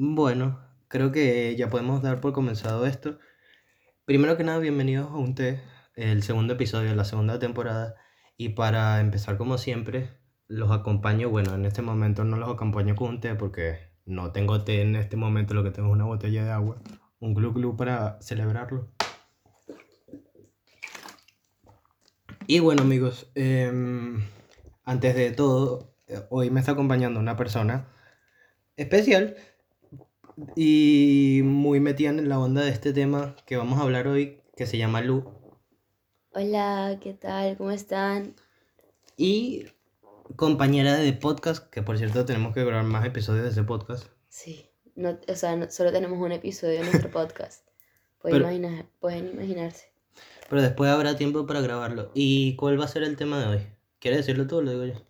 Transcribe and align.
Bueno, 0.00 0.60
creo 0.86 1.10
que 1.10 1.56
ya 1.56 1.70
podemos 1.70 2.02
dar 2.02 2.20
por 2.20 2.32
comenzado 2.32 2.86
esto. 2.86 3.18
Primero 4.04 4.36
que 4.36 4.44
nada, 4.44 4.60
bienvenidos 4.60 5.10
a 5.10 5.16
un 5.16 5.34
té, 5.34 5.60
el 5.96 6.22
segundo 6.22 6.52
episodio 6.52 6.90
de 6.90 6.94
la 6.94 7.04
segunda 7.04 7.40
temporada. 7.40 7.96
Y 8.36 8.50
para 8.50 9.00
empezar, 9.00 9.36
como 9.36 9.58
siempre, 9.58 10.10
los 10.46 10.70
acompaño. 10.70 11.30
Bueno, 11.30 11.52
en 11.56 11.64
este 11.64 11.82
momento 11.82 12.22
no 12.22 12.36
los 12.36 12.48
acompaño 12.48 12.94
con 12.94 13.08
un 13.08 13.20
té 13.20 13.34
porque 13.34 13.90
no 14.04 14.30
tengo 14.30 14.62
té 14.62 14.82
en 14.82 14.94
este 14.94 15.16
momento, 15.16 15.52
lo 15.52 15.64
que 15.64 15.72
tengo 15.72 15.88
es 15.88 15.94
una 15.94 16.04
botella 16.04 16.44
de 16.44 16.52
agua, 16.52 16.76
un 17.18 17.34
glu 17.34 17.52
glu 17.52 17.76
para 17.76 18.22
celebrarlo. 18.22 18.92
Y 22.46 22.60
bueno, 22.60 22.82
amigos, 22.82 23.32
em, 23.34 24.22
antes 24.84 25.16
de 25.16 25.32
todo, 25.32 25.92
eh, 26.06 26.22
hoy 26.30 26.50
me 26.50 26.60
está 26.60 26.70
acompañando 26.70 27.18
una 27.18 27.36
persona 27.36 27.88
especial 28.76 29.34
y 30.56 31.40
muy 31.44 31.80
metida 31.80 32.10
en 32.10 32.28
la 32.28 32.38
onda 32.38 32.62
de 32.62 32.70
este 32.70 32.92
tema 32.92 33.36
que 33.46 33.56
vamos 33.56 33.78
a 33.78 33.82
hablar 33.82 34.06
hoy, 34.08 34.40
que 34.56 34.66
se 34.66 34.78
llama 34.78 35.00
Lu. 35.00 35.24
Hola, 36.32 36.98
¿qué 37.02 37.14
tal? 37.14 37.56
¿Cómo 37.56 37.70
están? 37.70 38.34
Y 39.16 39.66
compañera 40.36 40.96
de 40.96 41.12
podcast, 41.12 41.68
que 41.70 41.82
por 41.82 41.98
cierto 41.98 42.24
tenemos 42.24 42.54
que 42.54 42.64
grabar 42.64 42.84
más 42.84 43.04
episodios 43.06 43.44
de 43.44 43.50
ese 43.50 43.62
podcast. 43.64 44.06
Sí, 44.28 44.70
no, 44.94 45.18
o 45.28 45.34
sea, 45.34 45.56
no- 45.56 45.70
solo 45.70 45.90
tenemos 45.92 46.18
un 46.18 46.32
episodio 46.32 46.80
en 46.80 46.86
nuestro 46.86 47.10
podcast. 47.10 47.66
Pueden, 48.20 48.38
Pero- 48.42 48.52
imaginar, 48.52 48.86
pueden 49.00 49.28
imaginarse. 49.28 49.86
Pero 50.48 50.62
después 50.62 50.90
habrá 50.90 51.16
tiempo 51.16 51.46
para 51.46 51.60
grabarlo. 51.60 52.10
¿Y 52.14 52.56
cuál 52.56 52.80
va 52.80 52.84
a 52.84 52.88
ser 52.88 53.02
el 53.04 53.16
tema 53.16 53.38
de 53.38 53.46
hoy? 53.46 53.66
¿Quieres 54.00 54.20
decirlo 54.20 54.46
tú 54.46 54.56
o 54.56 54.62
lo 54.62 54.70
digo 54.72 54.84
yo? 54.86 55.00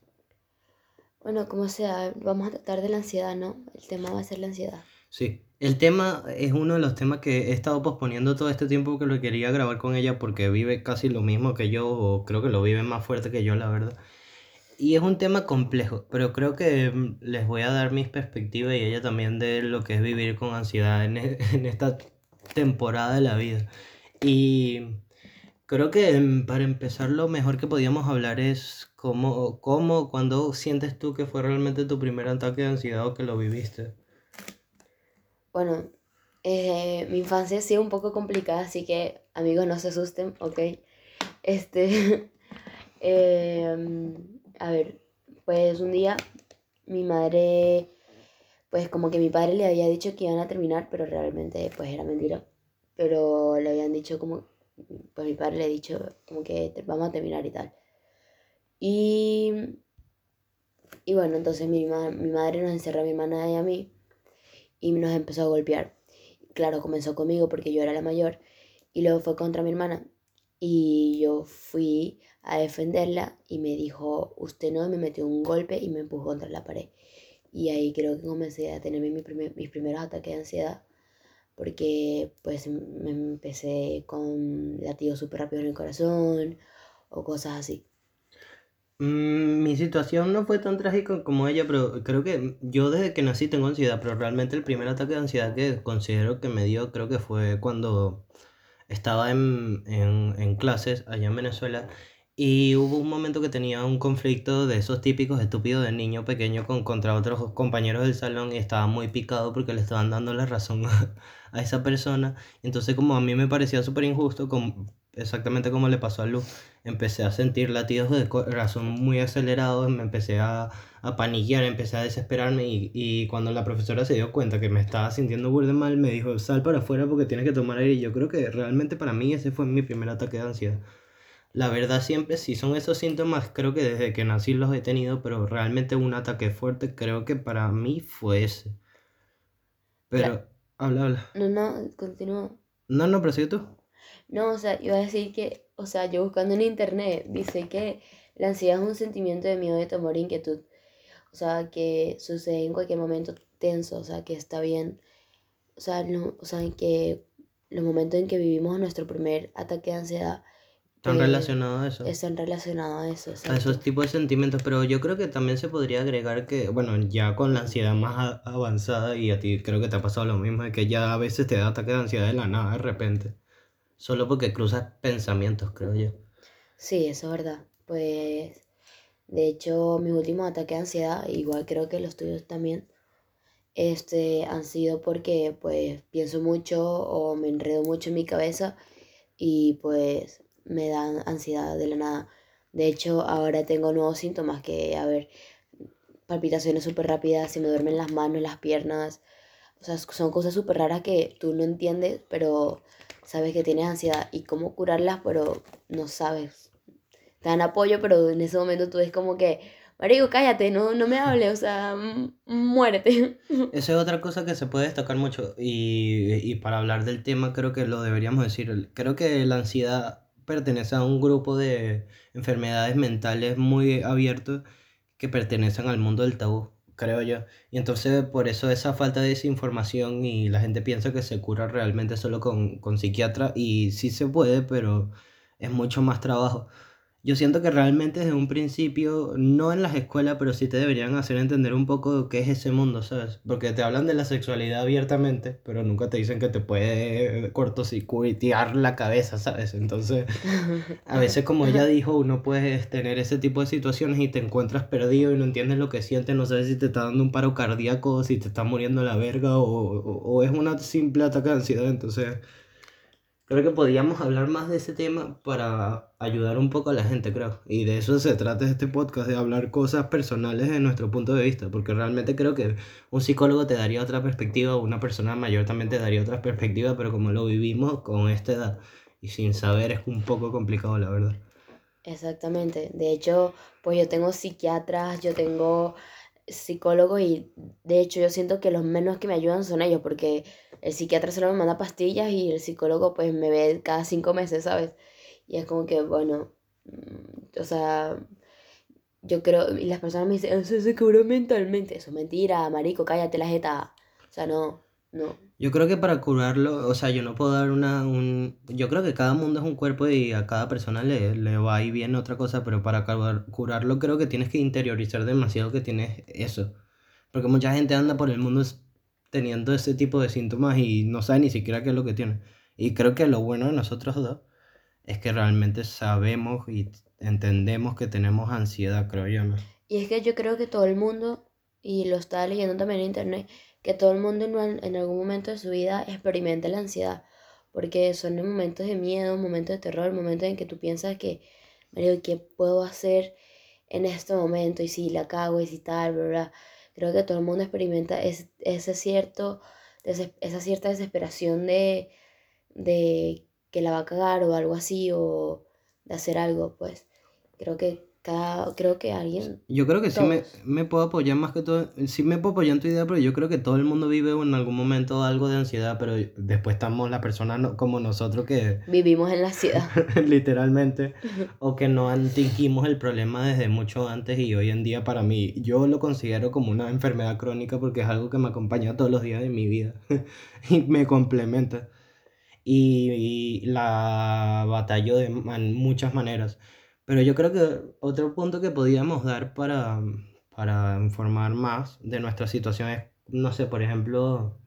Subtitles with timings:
[1.22, 3.56] Bueno, como sea, vamos a tratar de la ansiedad, ¿no?
[3.74, 4.82] El tema va a ser la ansiedad.
[5.10, 5.42] Sí.
[5.60, 9.06] El tema es uno de los temas que he estado posponiendo todo este tiempo porque
[9.06, 12.48] lo quería grabar con ella porque vive casi lo mismo que yo, o creo que
[12.48, 13.96] lo vive más fuerte que yo, la verdad.
[14.78, 18.74] Y es un tema complejo, pero creo que mm, les voy a dar mis perspectivas
[18.74, 21.98] y ella también de lo que es vivir con ansiedad en, e- en esta
[22.54, 23.68] temporada de la vida.
[24.22, 24.98] Y
[25.66, 30.98] creo que mm, para empezar lo mejor que podíamos hablar es cómo, cómo, cuando sientes
[30.98, 33.94] tú que fue realmente tu primer ataque de ansiedad o que lo viviste.
[35.58, 35.90] Bueno,
[36.44, 40.60] eh, mi infancia ha sido un poco complicada, así que amigos no se asusten, ¿ok?
[41.42, 42.30] Este,
[43.00, 45.00] em, a ver,
[45.44, 46.16] pues un día
[46.86, 47.90] mi madre,
[48.70, 51.90] pues como que mi padre le había dicho que iban a terminar, pero realmente pues
[51.90, 52.46] era mentira.
[52.94, 54.46] Pero le habían dicho como,
[55.14, 57.74] pues mi padre le ha dicho como que vamos a terminar y tal.
[58.78, 59.52] Y,
[61.04, 63.97] y bueno, entonces mi, mi madre nos encerró a mi hermana y a mí
[64.80, 65.96] y nos empezó a golpear.
[66.54, 68.38] Claro, comenzó conmigo porque yo era la mayor
[68.92, 70.06] y luego fue contra mi hermana
[70.60, 75.78] y yo fui a defenderla y me dijo, usted no, y me metió un golpe
[75.78, 76.88] y me empujó contra la pared.
[77.52, 80.84] Y ahí creo que comencé a tener mi primer- mis primeros ataques de ansiedad
[81.56, 86.58] porque pues me empecé con latidos súper rápidos en el corazón
[87.10, 87.86] o cosas así.
[89.00, 93.22] Mm, Mi situación no fue tan trágica como ella, pero creo que yo desde que
[93.22, 96.90] nací tengo ansiedad, pero realmente el primer ataque de ansiedad que considero que me dio
[96.92, 98.26] creo que fue cuando
[98.88, 101.88] estaba en, en, en clases allá en Venezuela
[102.36, 106.66] y hubo un momento que tenía un conflicto de esos típicos estúpidos de niño pequeño
[106.66, 110.46] con, contra otros compañeros del salón y estaba muy picado porque le estaban dando la
[110.46, 110.84] razón
[111.52, 112.36] a, esa persona.
[112.62, 114.48] Entonces como a mí me parecía súper injusto,
[115.18, 116.44] exactamente como le pasó a Luz,
[116.84, 120.70] empecé a sentir latidos de corazón muy acelerados, me empecé a,
[121.02, 124.80] a panillar, empecé a desesperarme y, y cuando la profesora se dio cuenta que me
[124.80, 127.94] estaba sintiendo burde mal, me dijo, sal para afuera porque tienes que tomar aire.
[127.94, 130.78] Y yo creo que realmente para mí ese fue mi primer ataque de ansiedad.
[131.52, 135.22] La verdad siempre, si son esos síntomas, creo que desde que nací los he tenido,
[135.22, 138.72] pero realmente un ataque fuerte creo que para mí fue ese.
[140.10, 140.46] Pero,
[140.78, 141.26] habla, habla.
[141.34, 142.50] No, no, continúa.
[142.88, 143.66] No, no, pero sigue tú.
[144.28, 148.00] No, o sea, iba a decir que, o sea, yo buscando en internet, dice que
[148.36, 150.60] la ansiedad es un sentimiento de miedo, de temor e inquietud.
[151.32, 155.00] O sea, que sucede en cualquier momento tenso, o sea, que está bien.
[155.76, 157.24] O sea, no, o sea, que
[157.70, 160.44] los momentos en que vivimos nuestro primer ataque de ansiedad
[160.96, 162.06] Están pues, relacionados a eso.
[162.06, 163.52] están relacionados a eso.
[163.52, 166.96] a esos tipos de sentimientos, pero yo creo que también se podría agregar que, bueno,
[167.08, 170.38] ya con la ansiedad más avanzada y a ti creo que te ha pasado lo
[170.38, 172.78] mismo, de que ya a veces te da ataque de ansiedad de la nada de
[172.78, 173.34] repente,
[173.98, 176.12] solo porque cruzas pensamientos, creo yo.
[176.76, 177.66] Sí, eso es verdad.
[177.86, 178.68] Pues,
[179.28, 182.88] de hecho, mis últimos ataques de ansiedad, igual creo que los tuyos también,
[183.74, 188.76] este, han sido porque, pues, pienso mucho o me enredo mucho en mi cabeza
[189.38, 192.28] y, pues, me dan ansiedad de la nada.
[192.72, 195.28] De hecho, ahora tengo nuevos síntomas que, a ver,
[196.26, 199.20] palpitaciones súper rápidas, se me duermen las manos, las piernas.
[199.80, 202.82] O sea, son cosas súper raras que tú no entiendes, pero
[203.28, 206.72] sabes que tienes ansiedad y cómo curarlas, pero no sabes.
[207.40, 209.60] Te dan apoyo, pero en ese momento tú es como que,
[209.98, 211.94] Marico, cállate, no, no me hables, o sea,
[212.46, 213.38] muérete.
[213.74, 217.52] Esa es otra cosa que se puede destacar mucho y, y para hablar del tema
[217.52, 218.90] creo que lo deberíamos decir.
[218.94, 224.62] Creo que la ansiedad pertenece a un grupo de enfermedades mentales muy abiertos
[225.18, 227.44] que pertenecen al mundo del tabú, creo yo.
[227.70, 231.68] Y entonces por eso esa falta de desinformación y la gente piensa que se cura
[231.68, 235.10] realmente solo con, con psiquiatra y sí se puede, pero
[235.58, 236.68] es mucho más trabajo.
[237.28, 241.14] Yo siento que realmente desde un principio, no en las escuelas, pero sí te deberían
[241.14, 243.40] hacer entender un poco qué es ese mundo, ¿sabes?
[243.46, 248.76] Porque te hablan de la sexualidad abiertamente, pero nunca te dicen que te puede cortocircuitear
[248.76, 249.74] la cabeza, ¿sabes?
[249.74, 250.24] Entonces,
[251.04, 254.84] a veces como ella dijo, uno puede tener ese tipo de situaciones y te encuentras
[254.84, 257.52] perdido y no entiendes lo que sientes, no sabes si te está dando un paro
[257.52, 261.56] cardíaco, si te está muriendo la verga o, o, o es una simple ataque de
[261.56, 262.38] ansiedad, entonces
[263.48, 267.32] Creo que podíamos hablar más de ese tema para ayudar un poco a la gente,
[267.32, 267.60] creo.
[267.66, 271.44] Y de eso se trata este podcast, de hablar cosas personales de nuestro punto de
[271.44, 272.76] vista, porque realmente creo que
[273.10, 277.10] un psicólogo te daría otra perspectiva, una persona mayor también te daría otra perspectiva, pero
[277.10, 278.78] como lo vivimos con esta edad
[279.22, 281.36] y sin saber es un poco complicado, la verdad.
[282.04, 282.90] Exactamente.
[282.92, 285.94] De hecho, pues yo tengo psiquiatras, yo tengo
[286.48, 287.52] psicólogos y
[287.84, 290.44] de hecho yo siento que los menos que me ayudan son ellos porque
[290.82, 294.64] el psiquiatra solo me manda pastillas y el psicólogo pues me ve cada cinco meses,
[294.64, 294.92] ¿sabes?
[295.46, 296.52] Y es como que, bueno,
[296.84, 298.18] mm, o sea,
[299.22, 303.04] yo creo, y las personas me dicen, eso se curó mentalmente, eso es mentira, marico,
[303.04, 303.94] cállate la jeta,
[304.28, 305.47] o sea, no, no.
[305.58, 308.58] Yo creo que para curarlo, o sea, yo no puedo dar una, un...
[308.68, 311.82] Yo creo que cada mundo es un cuerpo y a cada persona le, le va
[311.82, 313.04] y bien otra cosa, pero para
[313.50, 316.74] curarlo creo que tienes que interiorizar demasiado que tienes eso.
[317.32, 318.62] Porque mucha gente anda por el mundo
[319.30, 322.40] teniendo ese tipo de síntomas y no sabe ni siquiera qué es lo que tiene.
[322.76, 324.38] Y creo que lo bueno de nosotros dos
[325.04, 329.44] es que realmente sabemos y entendemos que tenemos ansiedad, creo yo.
[329.44, 329.56] ¿no?
[329.88, 331.50] Y es que yo creo que todo el mundo,
[331.82, 333.48] y lo estaba leyendo también en internet,
[333.82, 337.24] que todo el mundo en, algún momento de su vida experimenta la ansiedad,
[337.72, 341.40] porque son momentos de miedo, momentos de terror, momentos en que tú piensas que,
[341.94, 343.34] ¿qué puedo hacer
[343.88, 344.82] en este momento?
[344.82, 346.52] Y si la cago, y si tal, ¿verdad?
[346.94, 349.60] Creo que todo el mundo experimenta ese, cierto,
[350.04, 352.10] esa cierta desesperación de,
[352.74, 355.64] de que la va a cagar o algo así, o
[356.04, 357.06] de hacer algo, pues
[357.58, 358.07] creo que
[358.76, 359.62] creo que alguien...
[359.68, 362.76] Yo creo que sí me, me, puedo apoyar más que todo, sí me puedo apoyar
[362.76, 365.48] en tu idea, pero yo creo que todo el mundo vive en algún momento algo
[365.48, 368.80] de ansiedad, pero después estamos la persona como nosotros que...
[368.86, 369.88] Vivimos en la ansiedad.
[370.26, 371.14] literalmente,
[371.58, 375.54] o que no antingimos el problema desde mucho antes y hoy en día para mí,
[375.62, 379.22] yo lo considero como una enfermedad crónica porque es algo que me acompaña todos los
[379.22, 379.94] días de mi vida
[380.68, 381.88] y me complementa.
[382.70, 386.58] Y, y la batallo de muchas maneras
[387.08, 390.02] pero yo creo que otro punto que podíamos dar para,
[390.54, 394.58] para informar más de nuestra situación es, no sé, por ejemplo,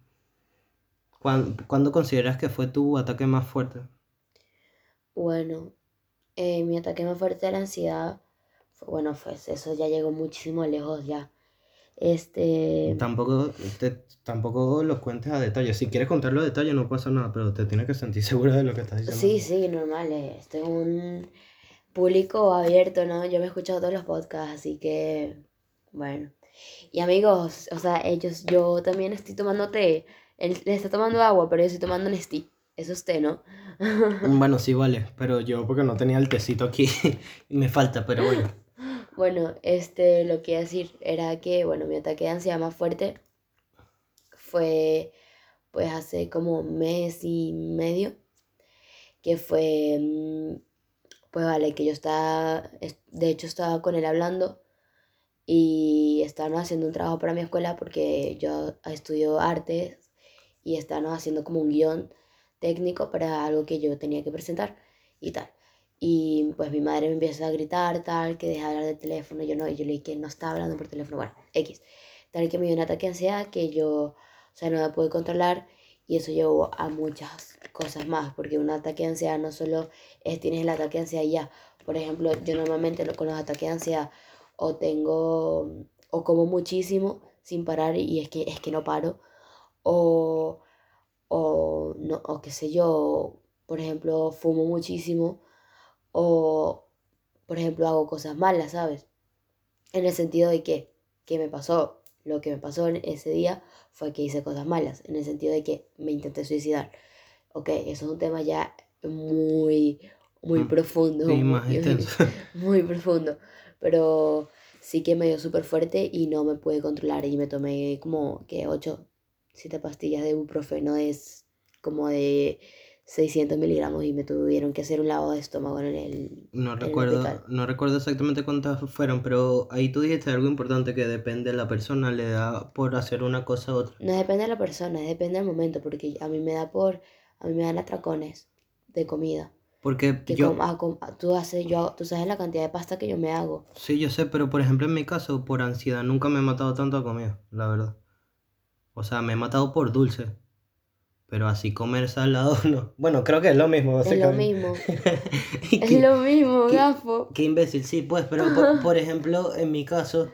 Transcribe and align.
¿cuándo, 1.20 1.92
consideras 1.92 2.38
que 2.38 2.50
fue 2.50 2.66
tu 2.66 2.98
ataque 2.98 3.28
más 3.28 3.46
fuerte? 3.46 3.82
Bueno, 5.14 5.74
eh, 6.36 6.64
mi 6.64 6.80
ataque 6.80 7.06
más 7.06 7.20
fuerte 7.20 7.46
de 7.46 7.52
la 7.52 7.60
ansiedad, 7.60 8.20
bueno, 8.88 9.16
pues 9.24 9.48
eso 9.48 9.76
ya 9.76 9.88
llegó 9.88 10.12
muchísimo 10.12 10.66
lejos 10.66 11.06
ya. 11.06 11.32
Este... 11.96 12.96
Tampoco, 12.98 13.52
te, 13.80 14.04
tampoco 14.24 14.84
los 14.84 14.98
cuentes 14.98 15.32
a 15.32 15.40
detalle. 15.40 15.76
Si 15.76 15.90
quieres 15.92 16.08
contarlo 16.08 16.42
a 16.42 16.46
detalle 16.46 16.74
no 16.74 16.90
pasa 16.90 17.12
nada, 17.12 17.32
pero 17.32 17.54
te 17.54 17.66
tienes 17.66 17.86
que 17.86 17.94
sentir 17.94 18.24
segura 18.24 18.56
de 18.56 18.64
lo 18.64 18.74
que 18.74 18.82
estás 18.82 19.06
diciendo. 19.06 19.22
Sí, 19.22 19.40
sí, 19.40 19.68
normal. 19.68 20.12
Esto 20.12 20.58
es 20.58 20.64
un 20.64 21.30
público 21.94 22.54
abierto, 22.54 23.06
¿no? 23.06 23.26
Yo 23.26 23.40
me 23.40 23.46
he 23.46 23.48
escuchado 23.48 23.80
todos 23.80 23.94
los 23.94 24.04
podcasts, 24.04 24.54
así 24.60 24.78
que, 24.78 25.38
bueno. 25.92 26.32
Y 26.92 27.00
amigos, 27.00 27.70
o 27.72 27.80
sea, 27.80 28.02
ellos, 28.04 28.46
yo 28.46 28.82
también 28.84 29.14
estoy 29.14 29.36
tomando 29.36 29.72
té. 29.72 30.06
Él 30.38 30.62
está 30.66 30.90
tomando 30.90 31.22
agua, 31.22 31.50
pero 31.50 31.62
yo 31.62 31.68
estoy 31.68 31.80
tomando 31.80 32.10
Nestí. 32.10 32.50
Eso 32.76 32.94
es 32.94 33.04
té, 33.06 33.22
¿no? 33.22 33.44
bueno, 34.28 34.60
sí, 34.60 34.74
vale, 34.74 35.08
pero 35.18 35.42
yo 35.42 35.68
porque 35.68 35.84
no 35.84 35.98
tenía 35.98 36.18
el 36.18 36.30
tecito 36.30 36.66
aquí 36.66 36.88
me 37.50 37.70
falta, 37.70 38.06
pero 38.06 38.26
bueno. 38.26 38.52
Bueno, 39.16 39.56
este, 39.62 40.24
lo 40.24 40.42
que 40.42 40.52
iba 40.52 40.60
a 40.60 40.64
decir 40.64 40.92
era 41.02 41.40
que, 41.42 41.66
bueno, 41.66 41.86
mi 41.86 41.98
ataque 41.98 42.24
de 42.24 42.30
ansiedad 42.32 42.60
más 42.60 42.76
fuerte 42.76 43.20
fue, 44.32 45.12
pues, 45.72 45.92
hace 45.92 46.30
como 46.30 46.60
un 46.60 46.80
mes 46.80 47.20
y 47.24 47.54
medio, 47.54 48.16
que 49.22 49.38
fue 49.38 49.98
mm, 50.00 50.71
pues 51.32 51.46
vale, 51.46 51.74
que 51.74 51.86
yo 51.86 51.94
estaba, 51.94 52.70
de 53.08 53.30
hecho 53.30 53.48
estaba 53.48 53.82
con 53.82 53.96
él 53.96 54.06
hablando 54.06 54.62
y 55.46 56.22
estábamos 56.26 56.62
haciendo 56.62 56.88
un 56.88 56.94
trabajo 56.94 57.20
para 57.20 57.34
mi 57.34 57.42
escuela 57.42 57.76
porque 57.78 58.38
yo 58.38 58.76
estudio 58.86 59.40
artes 59.40 60.12
y 60.64 60.78
estábamos 60.78 61.14
haciendo 61.14 61.44
como 61.44 61.62
un 61.62 61.70
guion 61.70 62.14
técnico 62.60 63.12
para 63.12 63.46
algo 63.46 63.66
que 63.66 63.80
yo 63.80 63.98
tenía 63.98 64.24
que 64.24 64.32
presentar 64.32 64.78
y 65.20 65.32
tal. 65.32 65.50
Y 66.00 66.54
pues 66.58 66.72
mi 66.72 66.82
madre 66.82 67.08
me 67.08 67.14
empieza 67.14 67.48
a 67.48 67.52
gritar, 67.52 68.04
tal, 68.04 68.38
que 68.38 68.48
deja 68.48 68.70
de 68.70 68.76
hablar 68.76 68.86
de 68.86 68.96
teléfono. 68.96 69.44
Yo 69.44 69.56
no, 69.56 69.68
yo 69.68 69.86
le 69.86 69.92
dije 69.94 70.04
que 70.04 70.16
no 70.16 70.28
estaba 70.28 70.54
hablando 70.54 70.78
por 70.78 70.88
teléfono. 70.88 71.18
Bueno, 71.18 71.34
X. 71.54 71.82
Tal 72.32 72.50
que 72.50 72.58
me 72.58 72.66
dio 72.66 72.76
un 72.76 72.82
ataque 72.82 73.08
de 73.08 73.12
ansiedad 73.12 73.48
que 73.48 73.70
yo, 73.70 73.92
o 73.94 74.16
sea, 74.54 74.70
no 74.70 74.82
me 74.82 74.90
pude 74.90 75.10
controlar 75.10 75.68
y 76.08 76.18
eso 76.18 76.32
llevó 76.32 76.72
a 76.78 76.90
muchas 76.90 77.58
cosas 77.72 78.08
más, 78.08 78.34
porque 78.34 78.58
un 78.58 78.70
ataque 78.70 79.04
de 79.04 79.10
ansiedad 79.10 79.40
no 79.40 79.52
solo 79.52 79.90
es 80.24 80.40
tienes 80.40 80.62
el 80.62 80.70
ataque 80.70 80.98
de 80.98 81.04
ansiedad 81.04 81.26
ya. 81.26 81.52
Por 81.86 81.98
ejemplo, 81.98 82.32
yo 82.44 82.56
normalmente 82.56 83.06
con 83.16 83.28
los 83.28 83.38
ataques 83.40 83.62
de 83.62 83.74
ansiedad 83.74 84.12
o 84.56 84.76
tengo 84.76 85.86
o 86.12 86.24
como 86.24 86.46
muchísimo 86.46 87.22
sin 87.44 87.66
parar 87.66 87.96
y 87.98 88.20
es 88.20 88.30
que 88.30 88.44
es 88.44 88.60
que 88.60 88.72
no 88.72 88.84
paro 88.84 89.20
o 89.84 90.60
o 91.30 91.96
no 91.98 92.22
o 92.26 92.42
qué 92.42 92.52
sé 92.52 92.72
yo, 92.72 93.40
por 93.66 93.80
ejemplo, 93.80 94.32
fumo 94.32 94.66
muchísimo 94.66 95.42
o 96.12 96.86
por 97.48 97.60
ejemplo, 97.60 97.88
hago 97.88 98.08
cosas 98.08 98.36
malas, 98.38 98.72
¿sabes? 98.72 99.08
En 99.94 100.06
el 100.06 100.14
sentido 100.14 100.50
de 100.50 100.64
que 100.64 100.92
¿qué 101.26 101.40
me 101.40 101.50
pasó? 101.50 102.02
Lo 102.24 102.42
que 102.42 102.52
me 102.52 102.58
pasó 102.58 102.88
en 102.88 102.98
ese 103.04 103.32
día 103.32 103.64
fue 103.92 104.14
que 104.14 104.22
hice 104.22 104.44
cosas 104.44 104.66
malas, 104.66 105.04
en 105.06 105.16
el 105.16 105.26
sentido 105.26 105.54
de 105.54 105.64
que 105.64 105.88
me 105.98 106.12
intenté 106.12 106.46
suicidar. 106.46 106.92
Ok, 107.54 107.70
eso 107.70 108.06
es 108.06 108.12
un 108.12 108.20
tema 108.20 108.42
ya 108.42 108.76
muy, 109.04 110.00
muy 110.42 110.60
mm, 110.60 110.68
profundo. 110.68 111.28
muy, 111.28 111.44
muy, 112.54 112.84
profundo. 112.84 113.38
Pero 113.80 114.50
sí 114.80 115.04
que 115.04 115.16
me 115.16 115.28
dio 115.28 115.40
súper 115.40 115.64
fuerte 115.64 116.10
y 116.12 116.28
no 116.28 116.44
me 116.44 116.56
pude 116.56 116.82
controlar. 116.82 117.26
Y 117.26 117.38
me 117.38 117.48
tomé 117.48 118.00
como 118.02 118.46
que 118.48 118.68
8, 118.68 119.06
7 119.54 119.80
pastillas 119.80 120.24
de 120.24 120.32
ibuprofeno, 120.32 120.96
es 120.96 121.46
como 121.82 122.10
de 122.10 122.60
600 123.06 123.58
miligramos 123.58 124.06
y 124.06 124.14
me 124.14 124.24
tuvieron 124.24 124.72
que 124.72 124.84
hacer 124.84 125.02
un 125.02 125.08
lavado 125.08 125.32
de 125.32 125.40
estómago 125.40 125.80
en 125.80 125.96
el. 125.96 126.50
No 126.52 126.76
recuerdo, 126.76 127.44
no 127.48 127.66
recuerdo 127.66 127.98
exactamente 127.98 128.44
cuántas 128.44 128.80
fueron, 128.90 129.24
pero 129.24 129.68
ahí 129.72 129.92
tú 129.92 130.02
dijiste 130.02 130.30
algo 130.30 130.48
importante 130.48 130.94
que 130.94 131.08
depende 131.08 131.52
de 131.52 131.58
la 131.58 131.68
persona, 131.68 132.12
le 132.12 132.30
da 132.30 132.72
por 132.74 132.96
hacer 132.96 133.24
una 133.24 133.44
cosa 133.44 133.74
u 133.74 133.78
otra. 133.78 133.96
No 134.00 134.16
depende 134.16 134.44
de 134.44 134.50
la 134.50 134.58
persona, 134.58 135.02
depende 135.02 135.40
del 135.40 135.48
momento, 135.48 135.82
porque 135.82 136.18
a 136.22 136.28
mí 136.28 136.40
me 136.40 136.54
da 136.54 136.72
por. 136.72 137.02
A 137.40 137.48
mí 137.48 137.56
me 137.56 137.64
dan 137.64 137.80
atracones 137.80 138.52
de 138.94 139.06
comida. 139.06 139.52
Porque 139.82 140.24
Que 140.26 140.36
yo, 140.36 140.56
ah, 140.62 140.78
ah, 141.02 141.18
tú, 141.18 141.36
haces, 141.36 141.66
yo, 141.66 141.94
tú 141.98 142.06
sabes 142.06 142.28
la 142.28 142.38
cantidad 142.38 142.64
de 142.64 142.70
pasta 142.70 142.98
que 143.00 143.08
yo 143.08 143.18
me 143.18 143.32
hago. 143.32 143.66
sí, 143.76 144.00
yo 144.00 144.10
sé, 144.10 144.26
pero 144.28 144.50
por 144.50 144.62
ejemplo 144.62 144.88
en 144.88 144.94
mi 144.94 145.06
caso, 145.06 145.44
por 145.46 145.62
ansiedad 145.62 146.04
nunca 146.04 146.30
me 146.30 146.40
he 146.40 146.42
matado 146.44 146.74
tanto 146.74 146.98
a 146.98 147.04
comida, 147.04 147.40
la 147.52 147.68
verdad. 147.68 147.98
O 148.94 149.04
sea, 149.04 149.22
me 149.22 149.34
he 149.34 149.36
matado 149.36 149.74
por 149.74 149.92
dulce, 149.92 150.36
pero 151.28 151.48
así 151.48 151.74
comer 151.74 152.10
salado 152.10 152.58
no. 152.70 152.94
Bueno, 152.98 153.24
creo 153.24 153.42
que 153.42 153.50
es 153.50 153.56
lo 153.56 153.68
mismo, 153.68 154.02
Es 154.02 154.20
lo 154.20 154.32
mismo. 154.34 154.74
Es 155.72 155.90
qué, 155.90 156.02
lo 156.02 156.18
mismo, 156.18 156.68
qué- 156.68 156.76
gafo. 156.76 157.30
qué 157.34 157.44
imbécil, 157.44 157.84
sí, 157.86 158.02
pues, 158.02 158.26
pero 158.30 158.44
por, 158.54 158.80
por 158.84 158.98
ejemplo, 158.98 159.56
en 159.56 159.72
mi 159.72 159.86
caso, 159.86 160.30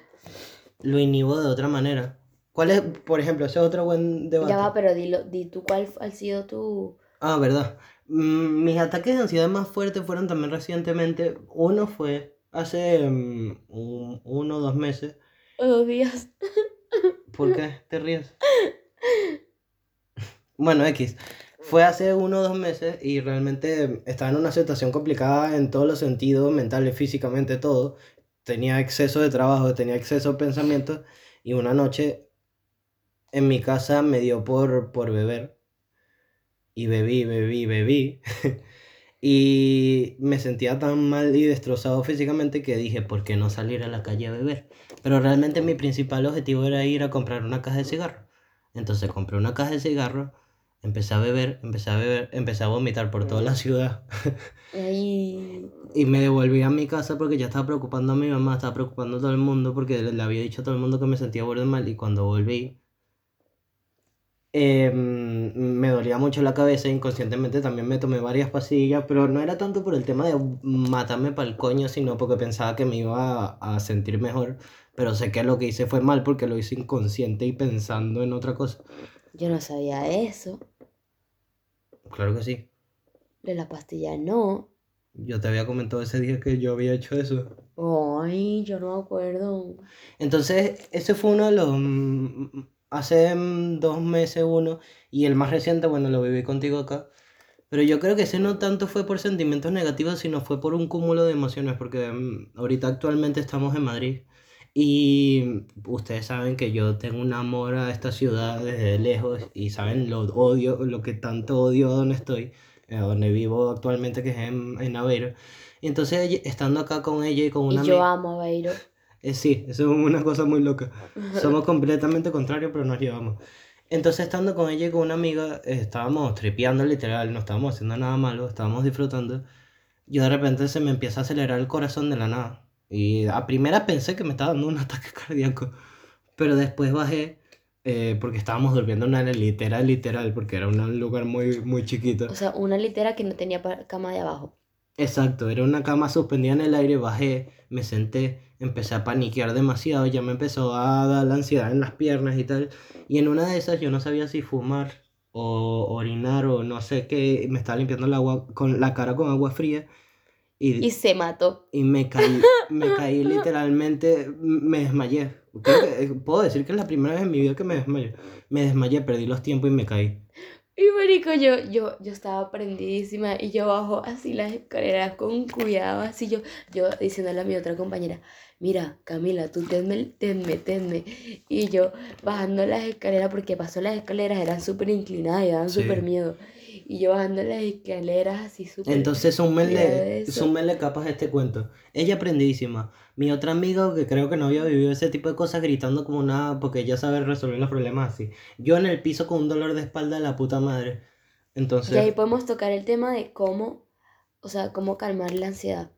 lo 0.81 0.99
inhibo 0.99 1.39
de 1.39 1.47
otra 1.47 1.67
manera. 1.67 2.19
¿Cuál 2.51 2.71
es, 2.71 2.81
por 2.81 3.19
ejemplo, 3.19 3.45
ese 3.45 3.59
es 3.59 3.65
otro 3.65 3.85
buen 3.85 4.29
debate? 4.29 4.51
Ya 4.51 4.57
va, 4.57 4.73
pero 4.73 4.93
dilo, 4.95 5.23
di 5.23 5.45
tú 5.45 5.63
cuál 5.63 5.87
ha 6.01 6.09
sido 6.11 6.45
tu... 6.45 6.97
Ah, 7.19 7.37
verdad. 7.37 7.77
Mm, 8.07 8.63
mis 8.63 8.77
ataques 8.77 9.15
de 9.15 9.21
ansiedad 9.23 9.47
más 9.49 9.67
fuertes 9.67 10.03
fueron 10.05 10.27
también 10.27 10.51
recientemente. 10.51 11.37
Uno 11.49 11.87
fue 11.87 12.37
hace 12.51 13.09
mm, 13.09 13.65
un- 13.67 14.21
uno 14.23 14.57
o 14.57 14.59
dos 14.61 14.75
meses. 14.75 15.17
o 15.57 15.65
dos 15.65 15.87
días. 15.87 16.29
¿Por 17.35 17.53
qué 17.55 17.81
te 17.89 17.99
ríes? 17.99 18.33
Bueno, 20.57 20.85
X. 20.85 21.15
Fue 21.59 21.83
hace 21.83 22.13
uno 22.13 22.39
o 22.39 22.43
dos 22.43 22.57
meses 22.57 22.97
y 23.03 23.19
realmente 23.19 24.01
estaba 24.05 24.31
en 24.31 24.37
una 24.37 24.51
situación 24.51 24.91
complicada 24.91 25.55
en 25.57 25.69
todos 25.69 25.85
los 25.85 25.99
sentidos, 25.99 26.51
mentales, 26.53 26.95
físicamente, 26.95 27.57
todo. 27.57 27.97
Tenía 28.43 28.79
exceso 28.79 29.19
de 29.19 29.29
trabajo, 29.29 29.73
tenía 29.73 29.95
exceso 29.95 30.31
de 30.33 30.37
pensamientos 30.37 31.01
y 31.43 31.53
una 31.53 31.73
noche 31.73 32.29
en 33.31 33.47
mi 33.47 33.61
casa 33.61 34.01
me 34.01 34.19
dio 34.19 34.43
por, 34.43 34.91
por 34.91 35.11
beber. 35.11 35.56
Y 36.77 36.85
bebí, 36.85 37.25
bebí, 37.25 37.65
bebí. 37.65 38.21
Y 39.19 40.15
me 40.19 40.37
sentía 40.39 40.77
tan 40.77 41.09
mal 41.09 41.35
y 41.35 41.43
destrozado 41.43 42.03
físicamente 42.03 42.61
que 42.61 42.77
dije, 42.77 43.01
¿por 43.01 43.23
qué 43.23 43.35
no 43.35 43.49
salir 43.49 43.81
a 43.83 43.87
la 43.87 44.03
calle 44.03 44.27
a 44.27 44.31
beber? 44.31 44.69
Pero 45.01 45.19
realmente 45.19 45.63
mi 45.63 45.73
principal 45.73 46.27
objetivo 46.27 46.65
era 46.65 46.85
ir 46.85 47.01
a 47.01 47.09
comprar 47.09 47.43
una 47.43 47.63
caja 47.63 47.77
de 47.77 47.85
cigarros. 47.85 48.25
Entonces 48.75 49.11
compré 49.11 49.37
una 49.37 49.55
caja 49.55 49.71
de 49.71 49.79
cigarros, 49.79 50.31
empecé 50.83 51.15
a 51.15 51.19
beber, 51.19 51.59
empecé 51.63 51.89
a 51.89 51.97
beber, 51.97 52.29
empecé 52.31 52.63
a 52.63 52.67
vomitar 52.67 53.09
por 53.09 53.25
toda 53.25 53.41
la 53.41 53.55
ciudad. 53.55 54.05
Y 55.95 56.05
me 56.05 56.19
devolví 56.21 56.61
a 56.61 56.69
mi 56.69 56.87
casa 56.87 57.17
porque 57.17 57.37
ya 57.37 57.47
estaba 57.47 57.65
preocupando 57.65 58.13
a 58.13 58.15
mi 58.15 58.29
mamá, 58.29 58.53
estaba 58.55 58.75
preocupando 58.75 59.17
a 59.17 59.19
todo 59.19 59.31
el 59.31 59.37
mundo 59.37 59.73
porque 59.73 60.01
le 60.03 60.23
había 60.23 60.41
dicho 60.41 60.61
a 60.61 60.63
todo 60.63 60.75
el 60.75 60.81
mundo 60.81 60.99
que 60.99 61.07
me 61.07 61.17
sentía 61.17 61.43
burde 61.43 61.65
mal 61.65 61.87
y 61.87 61.95
cuando 61.95 62.25
volví 62.25 62.79
eh, 64.57 64.91
me 64.93 65.89
dolía 65.89 66.17
mucho 66.17 66.41
la 66.41 66.53
cabeza, 66.53 66.89
inconscientemente 66.89 67.61
también 67.61 67.87
me 67.87 67.97
tomé 67.99 68.19
varias 68.19 68.49
pastillas, 68.49 69.05
pero 69.07 69.27
no 69.27 69.41
era 69.41 69.57
tanto 69.57 69.83
por 69.83 69.95
el 69.95 70.05
tema 70.05 70.27
de 70.27 70.35
matarme 70.63 71.31
para 71.31 71.47
el 71.47 71.57
coño, 71.57 71.87
sino 71.89 72.17
porque 72.17 72.37
pensaba 72.37 72.75
que 72.75 72.85
me 72.85 72.97
iba 72.97 73.45
a, 73.45 73.75
a 73.75 73.79
sentir 73.79 74.19
mejor, 74.19 74.57
pero 74.95 75.13
sé 75.15 75.31
que 75.31 75.43
lo 75.43 75.57
que 75.59 75.67
hice 75.67 75.85
fue 75.87 76.01
mal 76.01 76.23
porque 76.23 76.47
lo 76.47 76.57
hice 76.57 76.75
inconsciente 76.75 77.45
y 77.45 77.53
pensando 77.53 78.23
en 78.23 78.33
otra 78.33 78.55
cosa. 78.55 78.83
Yo 79.33 79.49
no 79.49 79.61
sabía 79.61 80.07
eso. 80.09 80.59
Claro 82.11 82.35
que 82.35 82.43
sí. 82.43 82.69
De 83.43 83.55
la 83.55 83.67
pastilla 83.69 84.17
no. 84.17 84.69
Yo 85.13 85.39
te 85.41 85.47
había 85.47 85.65
comentado 85.65 86.01
ese 86.01 86.19
día 86.19 86.39
que 86.39 86.59
yo 86.59 86.73
había 86.73 86.93
hecho 86.93 87.15
eso. 87.15 87.55
Ay, 87.77 88.63
yo 88.63 88.79
no 88.79 88.95
me 88.95 89.03
acuerdo. 89.03 89.75
Entonces, 90.19 90.89
ese 90.91 91.15
fue 91.15 91.31
uno 91.31 91.45
de 91.47 91.51
los... 91.51 91.69
Hace 92.89 93.35
mm, 93.35 93.79
dos 93.79 94.01
meses 94.01 94.43
uno, 94.45 94.79
y 95.11 95.25
el 95.25 95.35
más 95.35 95.51
reciente, 95.51 95.87
bueno, 95.87 96.09
lo 96.09 96.21
viví 96.21 96.43
contigo 96.43 96.79
acá. 96.79 97.09
Pero 97.69 97.83
yo 97.83 97.99
creo 97.99 98.15
que 98.15 98.23
ese 98.23 98.39
no 98.39 98.59
tanto 98.59 98.87
fue 98.87 99.05
por 99.05 99.19
sentimientos 99.19 99.71
negativos, 99.71 100.19
sino 100.19 100.41
fue 100.41 100.61
por 100.61 100.73
un 100.73 100.87
cúmulo 100.87 101.25
de 101.25 101.33
emociones, 101.33 101.75
porque 101.77 102.11
mm, 102.11 102.53
ahorita 102.57 102.87
actualmente 102.87 103.39
estamos 103.41 103.75
en 103.75 103.83
Madrid. 103.83 104.21
Y 104.73 105.65
ustedes 105.85 106.27
saben 106.27 106.55
que 106.55 106.71
yo 106.71 106.97
tengo 106.97 107.19
un 107.21 107.33
amor 107.33 107.75
a 107.75 107.91
esta 107.91 108.11
ciudad 108.11 108.63
desde 108.63 108.99
lejos, 108.99 109.43
y 109.53 109.71
saben 109.71 110.09
lo 110.09 110.21
odio, 110.21 110.77
lo 110.85 111.01
que 111.01 111.13
tanto 111.13 111.59
odio 111.61 111.89
a 111.91 111.95
donde 111.95 112.15
estoy, 112.15 112.53
a 112.89 113.01
donde 113.01 113.31
vivo 113.31 113.69
actualmente, 113.71 114.23
que 114.23 114.29
es 114.31 114.37
en, 114.37 114.79
en 114.81 114.95
Aveiro. 114.95 115.33
Y 115.81 115.87
entonces, 115.87 116.41
estando 116.45 116.79
acá 116.81 117.01
con 117.01 117.23
ella 117.23 117.43
y 117.45 117.49
con 117.49 117.65
una 117.65 117.81
Y 117.81 117.83
yo 117.83 117.93
amiga... 117.93 118.13
amo 118.13 118.41
a 118.41 118.45
Beiro. 118.45 118.71
Eh, 119.27 119.33
sí, 119.33 119.65
eso 119.67 119.83
es 119.83 119.89
una 119.89 120.23
cosa 120.23 120.45
muy 120.45 120.61
loca. 120.61 120.89
Somos 121.41 121.65
completamente 121.65 122.31
contrarios, 122.31 122.71
pero 122.71 122.85
nos 122.85 122.97
llevamos. 122.97 123.43
Entonces, 123.89 124.25
estando 124.25 124.55
con 124.55 124.69
ella 124.69 124.87
y 124.87 124.89
con 124.89 125.01
una 125.01 125.15
amiga, 125.15 125.61
eh, 125.65 125.79
estábamos 125.81 126.33
tripeando 126.33 126.85
literal, 126.85 127.33
no 127.33 127.39
estábamos 127.39 127.75
haciendo 127.75 127.97
nada 127.97 128.15
malo, 128.15 128.47
estábamos 128.47 128.85
disfrutando. 128.85 129.43
Yo 130.05 130.23
de 130.23 130.29
repente 130.29 130.69
se 130.69 130.79
me 130.79 130.91
empieza 130.91 131.19
a 131.19 131.23
acelerar 131.23 131.59
el 131.59 131.67
corazón 131.67 132.09
de 132.09 132.15
la 132.15 132.29
nada. 132.29 132.69
Y 132.89 133.25
a 133.25 133.45
primera 133.47 133.85
pensé 133.85 134.15
que 134.15 134.23
me 134.23 134.29
estaba 134.29 134.53
dando 134.53 134.69
un 134.69 134.77
ataque 134.77 135.09
cardíaco, 135.13 135.73
pero 136.37 136.55
después 136.55 136.93
bajé 136.93 137.41
eh, 137.83 138.17
porque 138.21 138.37
estábamos 138.37 138.75
durmiendo 138.75 139.07
en 139.07 139.09
una 139.09 139.23
litera 139.23 139.81
literal, 139.81 140.33
porque 140.33 140.55
era 140.55 140.69
un 140.69 140.99
lugar 141.01 141.25
muy, 141.25 141.59
muy 141.59 141.83
chiquito. 141.83 142.27
O 142.31 142.35
sea, 142.35 142.51
una 142.51 142.77
litera 142.77 143.13
que 143.17 143.25
no 143.25 143.35
tenía 143.35 143.61
cama 143.87 144.13
de 144.13 144.21
abajo. 144.21 144.57
Exacto, 144.95 145.49
era 145.49 145.63
una 145.63 145.83
cama 145.83 146.07
suspendida 146.07 146.53
en 146.53 146.61
el 146.61 146.73
aire, 146.75 146.95
bajé, 146.95 147.51
me 147.69 147.83
senté, 147.83 148.46
empecé 148.59 148.95
a 148.95 149.03
paniquear 149.03 149.53
demasiado, 149.53 150.05
ya 150.07 150.21
me 150.21 150.31
empezó 150.31 150.75
a 150.75 151.05
dar 151.07 151.25
la 151.25 151.35
ansiedad 151.35 151.71
en 151.71 151.79
las 151.79 151.91
piernas 151.93 152.37
y 152.37 152.43
tal. 152.43 152.69
Y 153.07 153.19
en 153.19 153.27
una 153.27 153.45
de 153.47 153.57
esas 153.57 153.79
yo 153.79 153.91
no 153.91 153.99
sabía 153.99 154.27
si 154.27 154.41
fumar 154.41 154.91
o 155.31 155.85
orinar 155.89 156.45
o 156.45 156.63
no 156.63 156.81
sé 156.81 157.07
qué, 157.07 157.47
me 157.49 157.59
estaba 157.59 157.77
limpiando 157.77 158.07
el 158.07 158.13
agua 158.13 158.47
con 158.53 158.79
la 158.79 158.93
cara 158.93 159.15
con 159.15 159.29
agua 159.29 159.51
fría 159.51 159.87
y, 160.59 160.83
Y 160.83 160.91
se 160.91 161.13
mató. 161.13 161.67
y 161.71 161.83
me 161.83 162.09
caí, 162.09 162.41
me 162.69 162.93
caí 162.95 163.23
literalmente, 163.23 164.27
me 164.39 164.79
desmayé. 164.79 165.35
Creo 165.61 165.81
que 165.81 166.03
eh, 166.03 166.13
puedo 166.13 166.41
decir 166.41 166.65
que 166.65 166.71
es 166.71 166.77
la 166.77 166.87
primera 166.87 167.15
vez 167.15 167.23
en 167.23 167.31
mi 167.31 167.41
vida 167.41 167.55
que 167.55 167.63
me 167.63 167.75
desmayo. 167.75 168.13
Me 168.49 168.63
desmayé, 168.63 169.01
perdí 169.01 169.27
los 169.27 169.43
tiempos 169.43 169.69
y 169.69 169.73
me 169.73 169.85
caí. 169.85 170.21
Y 170.79 170.91
marico, 170.95 171.33
yo, 171.33 171.57
yo, 171.71 171.97
yo 171.99 172.11
estaba 172.11 172.51
prendidísima 172.51 173.35
y 173.39 173.49
yo 173.49 173.65
bajo 173.65 174.03
así 174.05 174.33
las 174.33 174.53
escaleras 174.53 175.15
con 175.15 175.47
cuidado, 175.47 176.01
así 176.01 176.27
yo, 176.29 176.39
yo 176.71 176.89
diciéndole 176.99 177.39
a 177.41 177.43
mi 177.43 177.55
otra 177.55 177.75
compañera, 177.75 178.19
mira, 178.59 178.99
Camila, 179.03 179.51
tú 179.51 179.63
tenme, 179.63 180.03
tenme, 180.19 180.57
tenme. 180.57 181.03
Y 181.49 181.69
yo 181.69 181.91
bajando 182.23 182.63
las 182.67 182.83
escaleras, 182.83 183.31
porque 183.31 183.57
pasó 183.57 183.81
las 183.81 183.95
escaleras, 183.97 184.37
eran 184.37 184.61
súper 184.61 184.89
inclinadas 184.89 185.45
y 185.45 185.51
daban 185.51 185.69
Sí. 185.71 185.81
súper 185.81 186.03
miedo. 186.03 186.37
Y 186.89 186.99
yo 186.99 187.09
bajando 187.09 187.43
las 187.43 187.61
escaleras 187.63 188.45
así 188.45 188.65
súper... 188.65 188.93
Entonces 188.93 189.35
súmenle, 189.35 190.25
súmenle 190.25 190.77
capas 190.77 191.05
a 191.05 191.09
este 191.09 191.29
cuento. 191.29 191.69
Ella 191.91 192.15
aprendidísima. 192.15 192.93
Mi 193.17 193.29
otra 193.29 193.51
amiga 193.51 193.93
que 193.93 194.07
creo 194.07 194.29
que 194.29 194.37
no 194.37 194.45
había 194.45 194.63
vivido 194.63 194.93
ese 194.93 195.09
tipo 195.09 195.27
de 195.27 195.35
cosas 195.35 195.61
gritando 195.61 196.05
como 196.05 196.19
una... 196.19 196.61
porque 196.61 196.79
ella 196.79 196.95
sabe 196.95 197.19
resolver 197.19 197.59
los 197.59 197.69
problemas 197.69 198.13
así. 198.13 198.29
Yo 198.57 198.77
en 198.77 198.85
el 198.85 199.01
piso 199.01 199.27
con 199.27 199.39
un 199.41 199.49
dolor 199.49 199.73
de 199.73 199.81
espalda 199.81 200.15
de 200.15 200.23
la 200.23 200.37
puta 200.37 200.61
madre. 200.61 201.03
Entonces... 201.55 201.93
Y 201.93 201.97
ahí 201.99 202.13
podemos 202.13 202.45
tocar 202.45 202.71
el 202.71 202.85
tema 202.85 203.11
de 203.11 203.33
cómo, 203.33 203.85
o 204.39 204.47
sea, 204.47 204.71
cómo 204.71 204.97
calmar 204.97 205.33
la 205.33 205.47
ansiedad. 205.47 205.91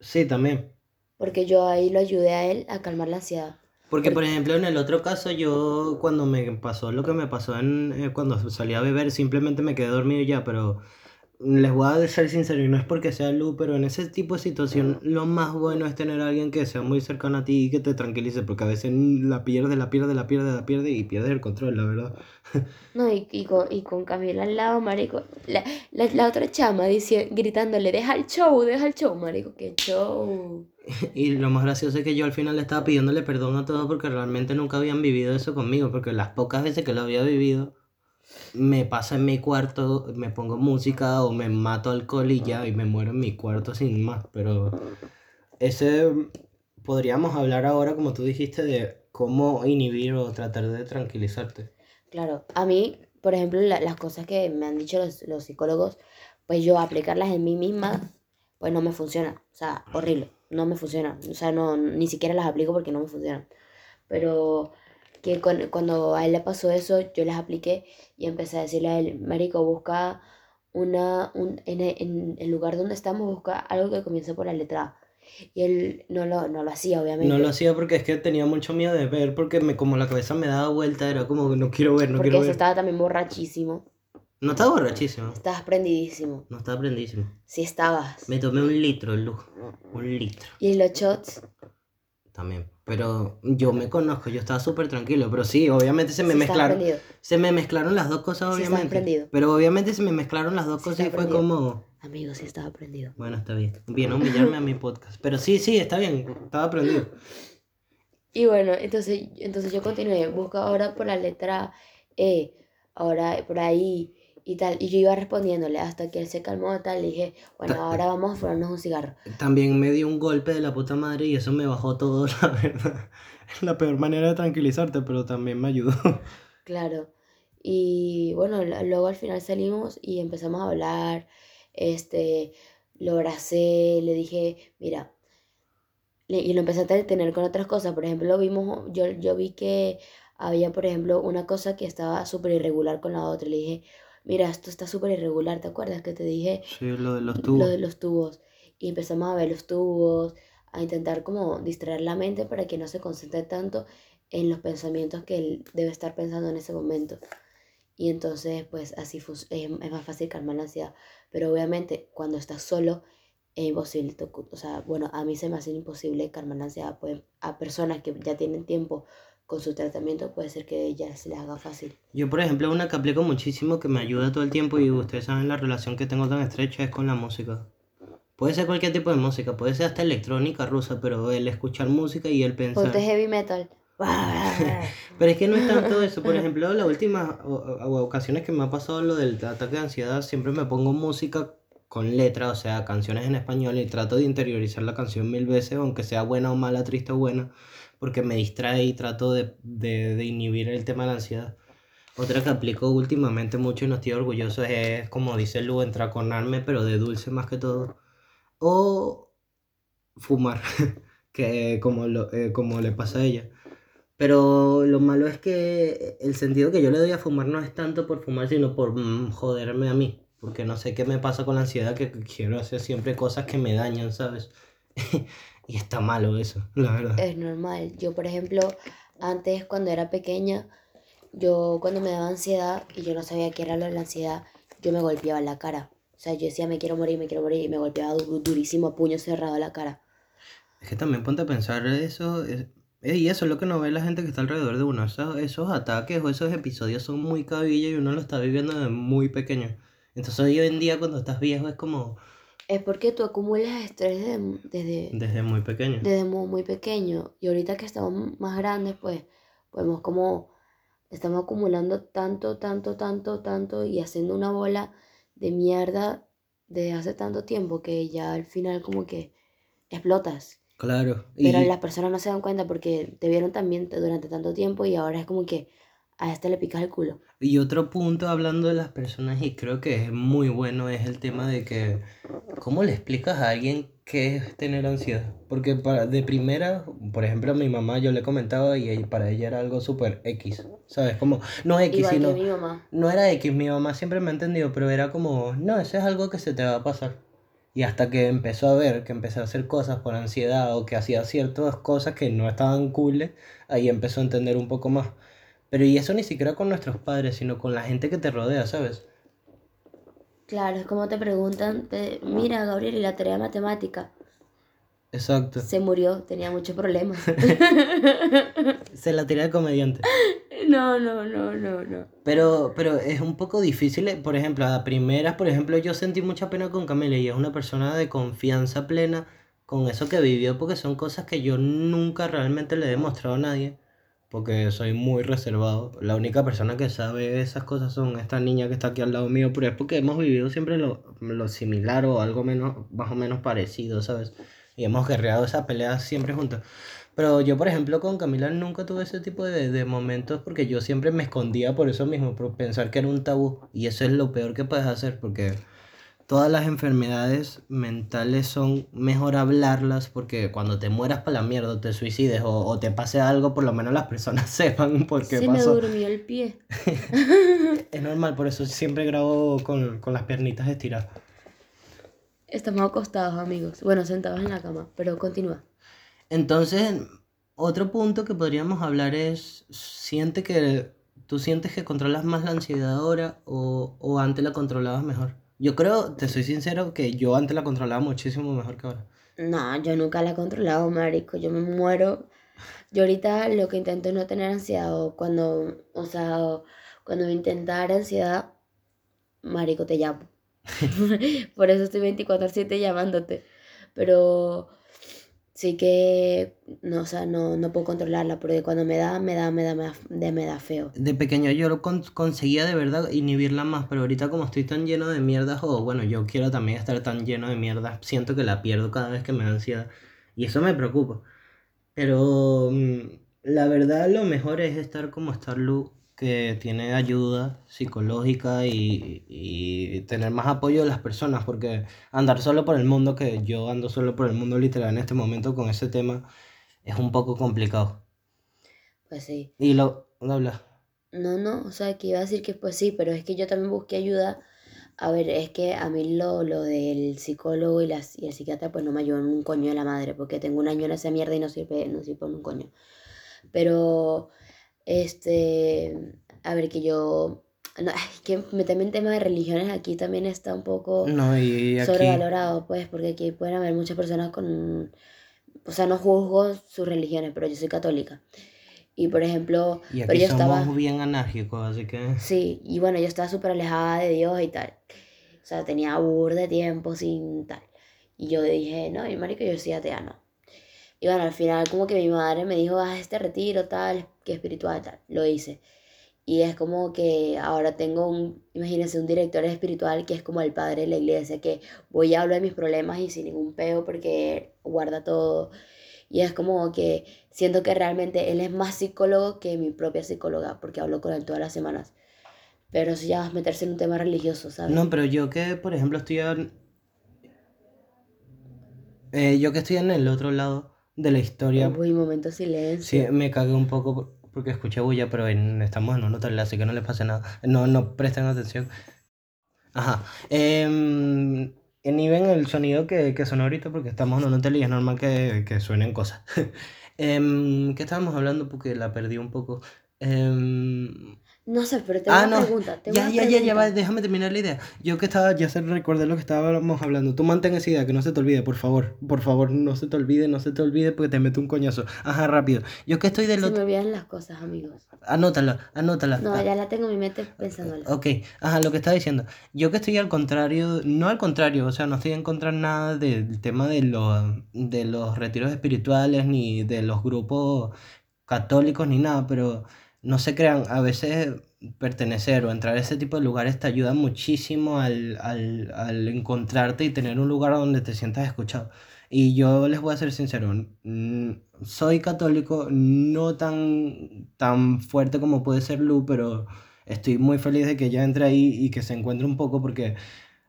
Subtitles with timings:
[0.00, 0.70] Sí, también.
[1.16, 3.56] Porque yo ahí lo ayudé a él a calmar la ansiedad.
[3.88, 7.58] Porque, por ejemplo, en el otro caso, yo cuando me pasó lo que me pasó
[7.58, 10.80] en, eh, cuando salí a beber, simplemente me quedé dormido y ya, pero
[11.40, 14.34] les voy a ser sincero, y no es porque sea Lu, pero en ese tipo
[14.34, 17.66] de situación, lo más bueno es tener a alguien que sea muy cercano a ti
[17.66, 20.92] y que te tranquilice, porque a veces la pierdes, la pierdes, la pierdes, la pierdes
[20.92, 22.14] y pierdes el control, la verdad.
[22.94, 25.24] No, y, y, con, y con Camila al lado, marico.
[25.48, 29.74] La, la, la otra chama dice, gritándole, deja el show, deja el show, marico, qué
[29.76, 30.64] show.
[31.14, 34.08] Y lo más gracioso es que yo al final estaba pidiéndole perdón a todos porque
[34.08, 37.74] realmente nunca habían vivido eso conmigo, porque las pocas veces que lo había vivido,
[38.54, 42.72] me pasa en mi cuarto, me pongo música o me mato alcohol y ya, y
[42.72, 44.26] me muero en mi cuarto sin más.
[44.32, 44.72] Pero
[45.60, 46.12] ese
[46.84, 51.70] podríamos hablar ahora, como tú dijiste, de cómo inhibir o tratar de tranquilizarte.
[52.10, 55.98] Claro, a mí, por ejemplo, la- las cosas que me han dicho los, los psicólogos,
[56.46, 58.12] pues yo aplicarlas en mí misma,
[58.58, 59.42] pues no me funciona.
[59.52, 61.18] O sea, horrible, no me funciona.
[61.30, 63.46] O sea, no, ni siquiera las aplico porque no me funcionan.
[64.08, 64.72] Pero
[65.22, 67.84] que con- cuando a él le pasó eso, yo las apliqué
[68.16, 70.22] y empecé a decirle a él, Marico, busca
[70.72, 74.82] una, un, en, en el lugar donde estamos, busca algo que comience por la letra
[74.82, 74.98] A.
[75.54, 77.36] Y él no lo, no lo hacía, obviamente.
[77.36, 80.08] No lo hacía porque es que tenía mucho miedo de ver, porque me, como la
[80.08, 82.50] cabeza me daba vuelta, era como que no quiero ver, no porque quiero ver.
[82.50, 83.84] estaba también borrachísimo.
[84.44, 86.44] No estaba borrachísimo, Estabas prendidísimo.
[86.48, 87.24] no estaba prendísimo.
[87.46, 88.28] Sí estabas.
[88.28, 89.40] Me tomé un litro, Luz,
[89.92, 91.40] un litro Y los shots.
[92.32, 92.70] también.
[92.84, 96.82] Pero yo me conozco, yo estaba súper tranquilo, pero sí, obviamente se me sí mezclaron,
[97.22, 99.28] se me mezclaron las dos cosas, obviamente.
[99.32, 102.70] Pero obviamente se me mezclaron las dos Sí cosas y fue como, Amigo, sí estaba
[102.70, 103.14] prendido.
[103.16, 103.82] bueno, está bien.
[103.86, 105.18] Bien humillarme a mi podcast.
[105.22, 107.06] Pero sí, sí, está bien, estaba prendido.
[108.34, 110.28] Y bueno, entonces, entonces yo continué.
[110.28, 111.72] Busca ahora por la letra
[112.18, 112.58] E.
[112.94, 114.76] Ahora por ahí y tal.
[114.80, 117.02] Y yo iba respondiéndole hasta que él se calmó tal.
[117.02, 119.14] Le dije, bueno, Ta- ahora vamos a fumarnos un cigarro.
[119.38, 122.48] También me dio un golpe de la puta madre y eso me bajó todo, la
[122.48, 123.10] verdad.
[123.54, 125.92] Es la peor manera de tranquilizarte, pero también me ayudó.
[126.64, 127.12] Claro.
[127.62, 131.28] Y bueno, luego al final salimos y empezamos a hablar.
[131.72, 132.52] Este,
[132.94, 135.12] lo abracé, le dije, mira,
[136.28, 137.94] y lo empecé a tener con otras cosas.
[137.94, 139.98] Por ejemplo, vimos, yo, yo vi que
[140.36, 143.48] había, por ejemplo, una cosa que estaba súper irregular con la otra.
[143.48, 143.82] Le dije,
[144.24, 145.60] mira, esto está súper irregular.
[145.60, 147.68] ¿Te acuerdas que te dije Sí, lo de los lo tubos.
[147.68, 148.40] de los tubos?
[148.78, 150.34] Y empezamos a ver los tubos,
[150.72, 153.86] a intentar como distraer la mente para que no se concentre tanto
[154.30, 157.18] en los pensamientos que él debe estar pensando en ese momento.
[157.96, 160.94] Y entonces, pues así es, es más fácil calmar la ansiedad.
[161.30, 163.02] Pero obviamente, cuando estás solo,
[163.54, 164.16] es imposible.
[164.50, 166.98] O sea, bueno, a mí se me hace imposible calmar la ansiedad.
[166.98, 169.04] Pues a personas que ya tienen tiempo
[169.46, 171.96] con su tratamiento, puede ser que ya se les haga fácil.
[172.12, 175.26] Yo, por ejemplo, una que aplico muchísimo que me ayuda todo el tiempo y ustedes
[175.26, 177.66] saben la relación que tengo tan estrecha es con la música.
[178.36, 182.28] Puede ser cualquier tipo de música, puede ser hasta electrónica rusa, pero el escuchar música
[182.28, 182.84] y el pensar.
[182.84, 183.68] Ponte heavy metal.
[185.18, 186.20] Pero es que no es tanto eso.
[186.20, 190.50] Por ejemplo, las últimas ocasiones que me ha pasado lo del ataque de ansiedad, siempre
[190.50, 191.54] me pongo música
[191.88, 195.78] con letra, o sea, canciones en español y trato de interiorizar la canción mil veces,
[195.78, 197.52] aunque sea buena o mala, triste o buena,
[197.98, 201.56] porque me distrae y trato de, de, de inhibir el tema de la ansiedad.
[202.16, 206.84] Otra que aplico últimamente mucho y no estoy orgulloso es, como dice Lu, entraconarme, pero
[206.84, 207.96] de dulce más que todo.
[208.58, 209.32] O
[210.16, 210.62] fumar,
[211.32, 213.50] que como, lo, eh, como le pasa a ella.
[214.16, 217.74] Pero lo malo es que el sentido que yo le doy a fumar no es
[217.74, 220.20] tanto por fumar, sino por mm, joderme a mí.
[220.40, 223.58] Porque no sé qué me pasa con la ansiedad, que quiero hacer siempre cosas que
[223.58, 224.50] me dañan, ¿sabes?
[225.66, 227.18] y está malo eso, la verdad.
[227.20, 227.96] Es normal.
[227.98, 228.60] Yo, por ejemplo,
[229.20, 230.66] antes cuando era pequeña,
[231.32, 234.44] yo cuando me daba ansiedad y yo no sabía qué era lo de la ansiedad,
[234.82, 235.90] yo me golpeaba la cara.
[236.16, 238.86] O sea, yo decía, me quiero morir, me quiero morir, y me golpeaba du- durísimo,
[238.88, 240.00] a puño cerrado la cara.
[240.80, 242.66] Es que también ponte a pensar eso, es-
[243.02, 245.04] eh, y eso es lo que no ve la gente que está alrededor de uno.
[245.04, 248.88] Esos, esos ataques o esos episodios son muy cabilla y uno lo está viviendo desde
[248.90, 249.76] muy pequeño.
[250.14, 252.16] Entonces hoy en día cuando estás viejo es como
[252.68, 256.00] Es porque tú acumulas estrés desde, desde, desde muy pequeño.
[256.02, 257.34] desde muy, muy pequeño.
[257.40, 259.24] Y ahorita que estamos más grandes, pues
[259.70, 260.50] podemos como,
[261.10, 264.92] estamos acumulando tanto, tanto, tanto, tanto y haciendo una bola
[265.34, 266.26] de mierda
[266.68, 269.34] desde hace tanto tiempo que ya al final como que
[269.90, 270.60] explotas.
[270.76, 271.26] Claro.
[271.36, 274.84] Pero Y, las personas no se dan cuenta porque te vieron también durante tanto tiempo
[274.84, 275.68] y ahora es como que
[276.18, 277.20] a este le picas el culo.
[277.40, 281.18] y otro punto hablando de las personas y creo que es muy bueno es el
[281.18, 282.00] tema de que
[282.60, 285.34] ¿cómo le explicas a alguien qué es tener ansiedad?
[285.48, 289.48] Porque para, de primera, por ejemplo, a mi mamá yo le comentaba y para ella
[289.48, 291.16] era algo súper X, ¿sabes?
[291.16, 292.34] Como, no X, Igual sino...
[292.34, 292.86] que mi mamá.
[292.90, 296.04] No era X, mi mamá siempre me ha entendido, pero era como, no, eso es
[296.04, 297.16] algo que se te va a pasar.
[297.74, 300.96] Y hasta que empezó a ver que empecé a hacer cosas por ansiedad o que
[300.96, 303.34] hacía ciertas cosas que no estaban cool,
[303.68, 305.08] ahí empezó a entender un poco más.
[305.74, 308.64] Pero y eso ni siquiera con nuestros padres, sino con la gente que te rodea,
[308.64, 309.04] ¿sabes?
[310.46, 314.12] Claro, es como te preguntan, te- mira Gabriel, y la tarea de matemática.
[315.10, 315.60] Exacto.
[315.60, 317.18] Se murió, tenía muchos problemas.
[318.92, 320.00] Se la tiré de comediante.
[320.68, 322.06] no, no, no, no, no.
[322.22, 326.22] Pero, pero es un poco difícil, eh, por ejemplo, a primeras, por ejemplo, yo sentí
[326.22, 329.26] mucha pena con Camila y es una persona de confianza plena
[329.66, 333.38] con eso que vivió, porque son cosas que yo nunca realmente le he demostrado a
[333.38, 333.76] nadie,
[334.34, 335.92] porque soy muy reservado.
[336.00, 339.28] La única persona que sabe esas cosas son esta niña que está aquí al lado
[339.28, 343.14] mío, pero es porque hemos vivido siempre lo, lo similar o algo menos, más o
[343.14, 344.32] menos parecido, ¿sabes?
[344.74, 346.62] Y hemos guerreado esas peleas siempre juntos.
[347.14, 350.80] Pero yo, por ejemplo, con Camila nunca tuve ese tipo de, de momentos porque yo
[350.80, 353.60] siempre me escondía por eso mismo, por pensar que era un tabú.
[353.72, 355.54] Y eso es lo peor que puedes hacer porque
[356.26, 361.80] todas las enfermedades mentales son mejor hablarlas porque cuando te mueras para la mierda, o
[361.80, 365.38] te suicides o, o te pase algo, por lo menos las personas sepan por qué
[365.38, 365.74] Se me pasó.
[365.74, 366.58] durmió el pie.
[367.92, 371.08] Es normal, por eso siempre grabo con, con las piernitas estiradas.
[372.48, 373.80] Estamos acostados, amigos.
[373.82, 375.62] Bueno, sentados en la cama, pero continúa.
[376.30, 377.02] Entonces,
[377.54, 380.92] otro punto que podríamos hablar es, siente que
[381.26, 385.36] tú sientes que controlas más la ansiedad ahora o, o antes la controlabas mejor.
[385.58, 389.06] Yo creo, te soy sincero, que yo antes la controlaba muchísimo mejor que ahora.
[389.36, 391.36] No, yo nunca la he controlado, marico.
[391.36, 392.28] Yo me muero.
[392.90, 394.94] Yo ahorita lo que intento es no tener ansiedad.
[395.00, 396.38] O cuando, o sea,
[397.04, 398.54] cuando me intenta dar ansiedad,
[399.42, 400.28] marico, te llamo.
[401.56, 403.46] Por eso estoy 24/7 llamándote.
[403.94, 404.68] Pero
[405.54, 408.40] sí que, no, o sea, no, no puedo controlarla.
[408.40, 410.92] Porque cuando me da, me da, me da, me da, me da feo.
[410.94, 414.86] De pequeño yo lo con- conseguía de verdad inhibirla más, pero ahorita como estoy tan
[414.86, 418.44] lleno de mierdas, o bueno, yo quiero también estar tan lleno de mierdas, siento que
[418.44, 419.90] la pierdo cada vez que me da ansiedad.
[420.36, 421.20] Y eso me preocupa.
[421.94, 423.00] Pero mm,
[423.44, 430.00] la verdad lo mejor es estar como está Lu, que tiene ayuda psicológica y, y
[430.02, 433.88] tener más apoyo de las personas, porque andar solo por el mundo, que yo ando
[433.88, 436.28] solo por el mundo literal en este momento con ese tema,
[436.84, 438.02] es un poco complicado.
[439.08, 439.54] Pues sí.
[439.58, 440.06] Y lo...
[440.20, 440.62] Habla.
[441.12, 443.46] No, no, o sea, que iba a decir que pues sí, pero es que yo
[443.46, 444.40] también busqué ayuda.
[444.96, 448.72] A ver, es que a mí lo, lo del psicólogo y, las, y el psiquiatra
[448.72, 450.92] pues no me ayudó en un coño de la madre, porque tengo un año en
[450.92, 452.70] esa mierda y no sirve, no sirve en un coño.
[453.52, 454.30] Pero,
[454.86, 455.96] este,
[456.42, 457.42] a ver, que yo,
[457.82, 461.78] no, es que meterme en temas de religiones aquí también está un poco No, y
[461.78, 461.86] aquí...
[461.86, 464.94] sobrevalorado, pues, porque aquí pueden haber muchas personas con,
[465.64, 468.20] o sea, no juzgo sus religiones, pero yo soy católica.
[468.96, 470.72] Y por ejemplo, Y pero yo somos estaba...
[470.74, 472.14] bien anárquicos, así que...
[472.18, 474.74] Sí, y bueno, yo estaba súper alejada de Dios y tal.
[475.42, 477.62] O sea, tenía burda de tiempo sin tal.
[478.16, 480.23] Y yo dije, no, mi marico, yo soy atea, no.
[481.04, 484.32] Y bueno, al final como que mi madre me dijo, haz este retiro, tal, que
[484.32, 485.00] espiritual, tal.
[485.08, 485.60] Lo hice.
[486.24, 490.54] Y es como que ahora tengo un, imagínense, un director espiritual que es como el
[490.54, 493.84] padre de la iglesia, que voy a hablar de mis problemas y sin ningún peo
[493.84, 495.50] porque guarda todo.
[496.08, 500.58] Y es como que siento que realmente él es más psicólogo que mi propia psicóloga,
[500.58, 501.92] porque hablo con él todas las semanas.
[502.72, 504.74] Pero eso ya es meterse en un tema religioso, ¿sabes?
[504.74, 506.20] No, pero yo que, por ejemplo, estoy...
[506.20, 506.50] en-
[509.12, 512.30] eh, yo que estoy en el otro lado de la historia, Uy, momento
[512.78, 513.10] sí, silencio.
[513.10, 516.58] me cagué un poco por- porque escuché bulla, pero en- estamos en un hotel, así
[516.58, 517.40] que no les pase nada.
[517.42, 518.68] No, no presten atención.
[519.72, 520.04] Ajá.
[520.30, 521.52] Eh,
[521.82, 524.98] inhiben el sonido que, que sonó ahorita porque estamos en un hotel y es normal
[524.98, 526.22] que, que suenen cosas.
[526.96, 528.48] Em, ¿qué estábamos hablando?
[528.48, 529.62] Porque la perdí un poco.
[529.98, 532.46] Em, No sé, pero tengo Ah, una no.
[532.46, 532.80] pregunta.
[532.82, 534.58] Tengo Ya, una ya, ya, ya, va, déjame terminar la idea.
[534.82, 537.14] Yo que estaba, ya se recordé lo que estábamos hablando.
[537.14, 538.96] Tú mantén esa idea, que no se te olvide, por favor.
[539.06, 541.84] Por favor, no se te olvide, no se te olvide porque te meto un coñazo.
[542.02, 542.62] Ajá, rápido.
[542.86, 544.88] Yo que estoy del Se me olvidan las cosas, amigos.
[545.06, 546.16] Anótala, anótala.
[546.16, 547.84] No, Ah, ya la tengo en mi mente pensándola.
[547.92, 548.06] Ok,
[548.40, 549.26] ajá, lo que estaba diciendo.
[549.52, 552.96] Yo que estoy al contrario, no al contrario, o sea, no estoy en contra nada
[552.96, 557.76] del tema de los, de los retiros espirituales ni de los grupos
[558.24, 559.64] católicos ni nada, pero
[560.04, 561.42] no se crean, a veces
[561.78, 566.84] pertenecer o entrar a ese tipo de lugares te ayuda muchísimo al, al, al encontrarte
[566.84, 568.70] y tener un lugar donde te sientas escuchado.
[569.10, 570.52] Y yo les voy a ser sincero,
[571.62, 576.46] soy católico, no tan, tan fuerte como puede ser Lu, pero
[576.86, 579.96] estoy muy feliz de que ella entre ahí y que se encuentre un poco porque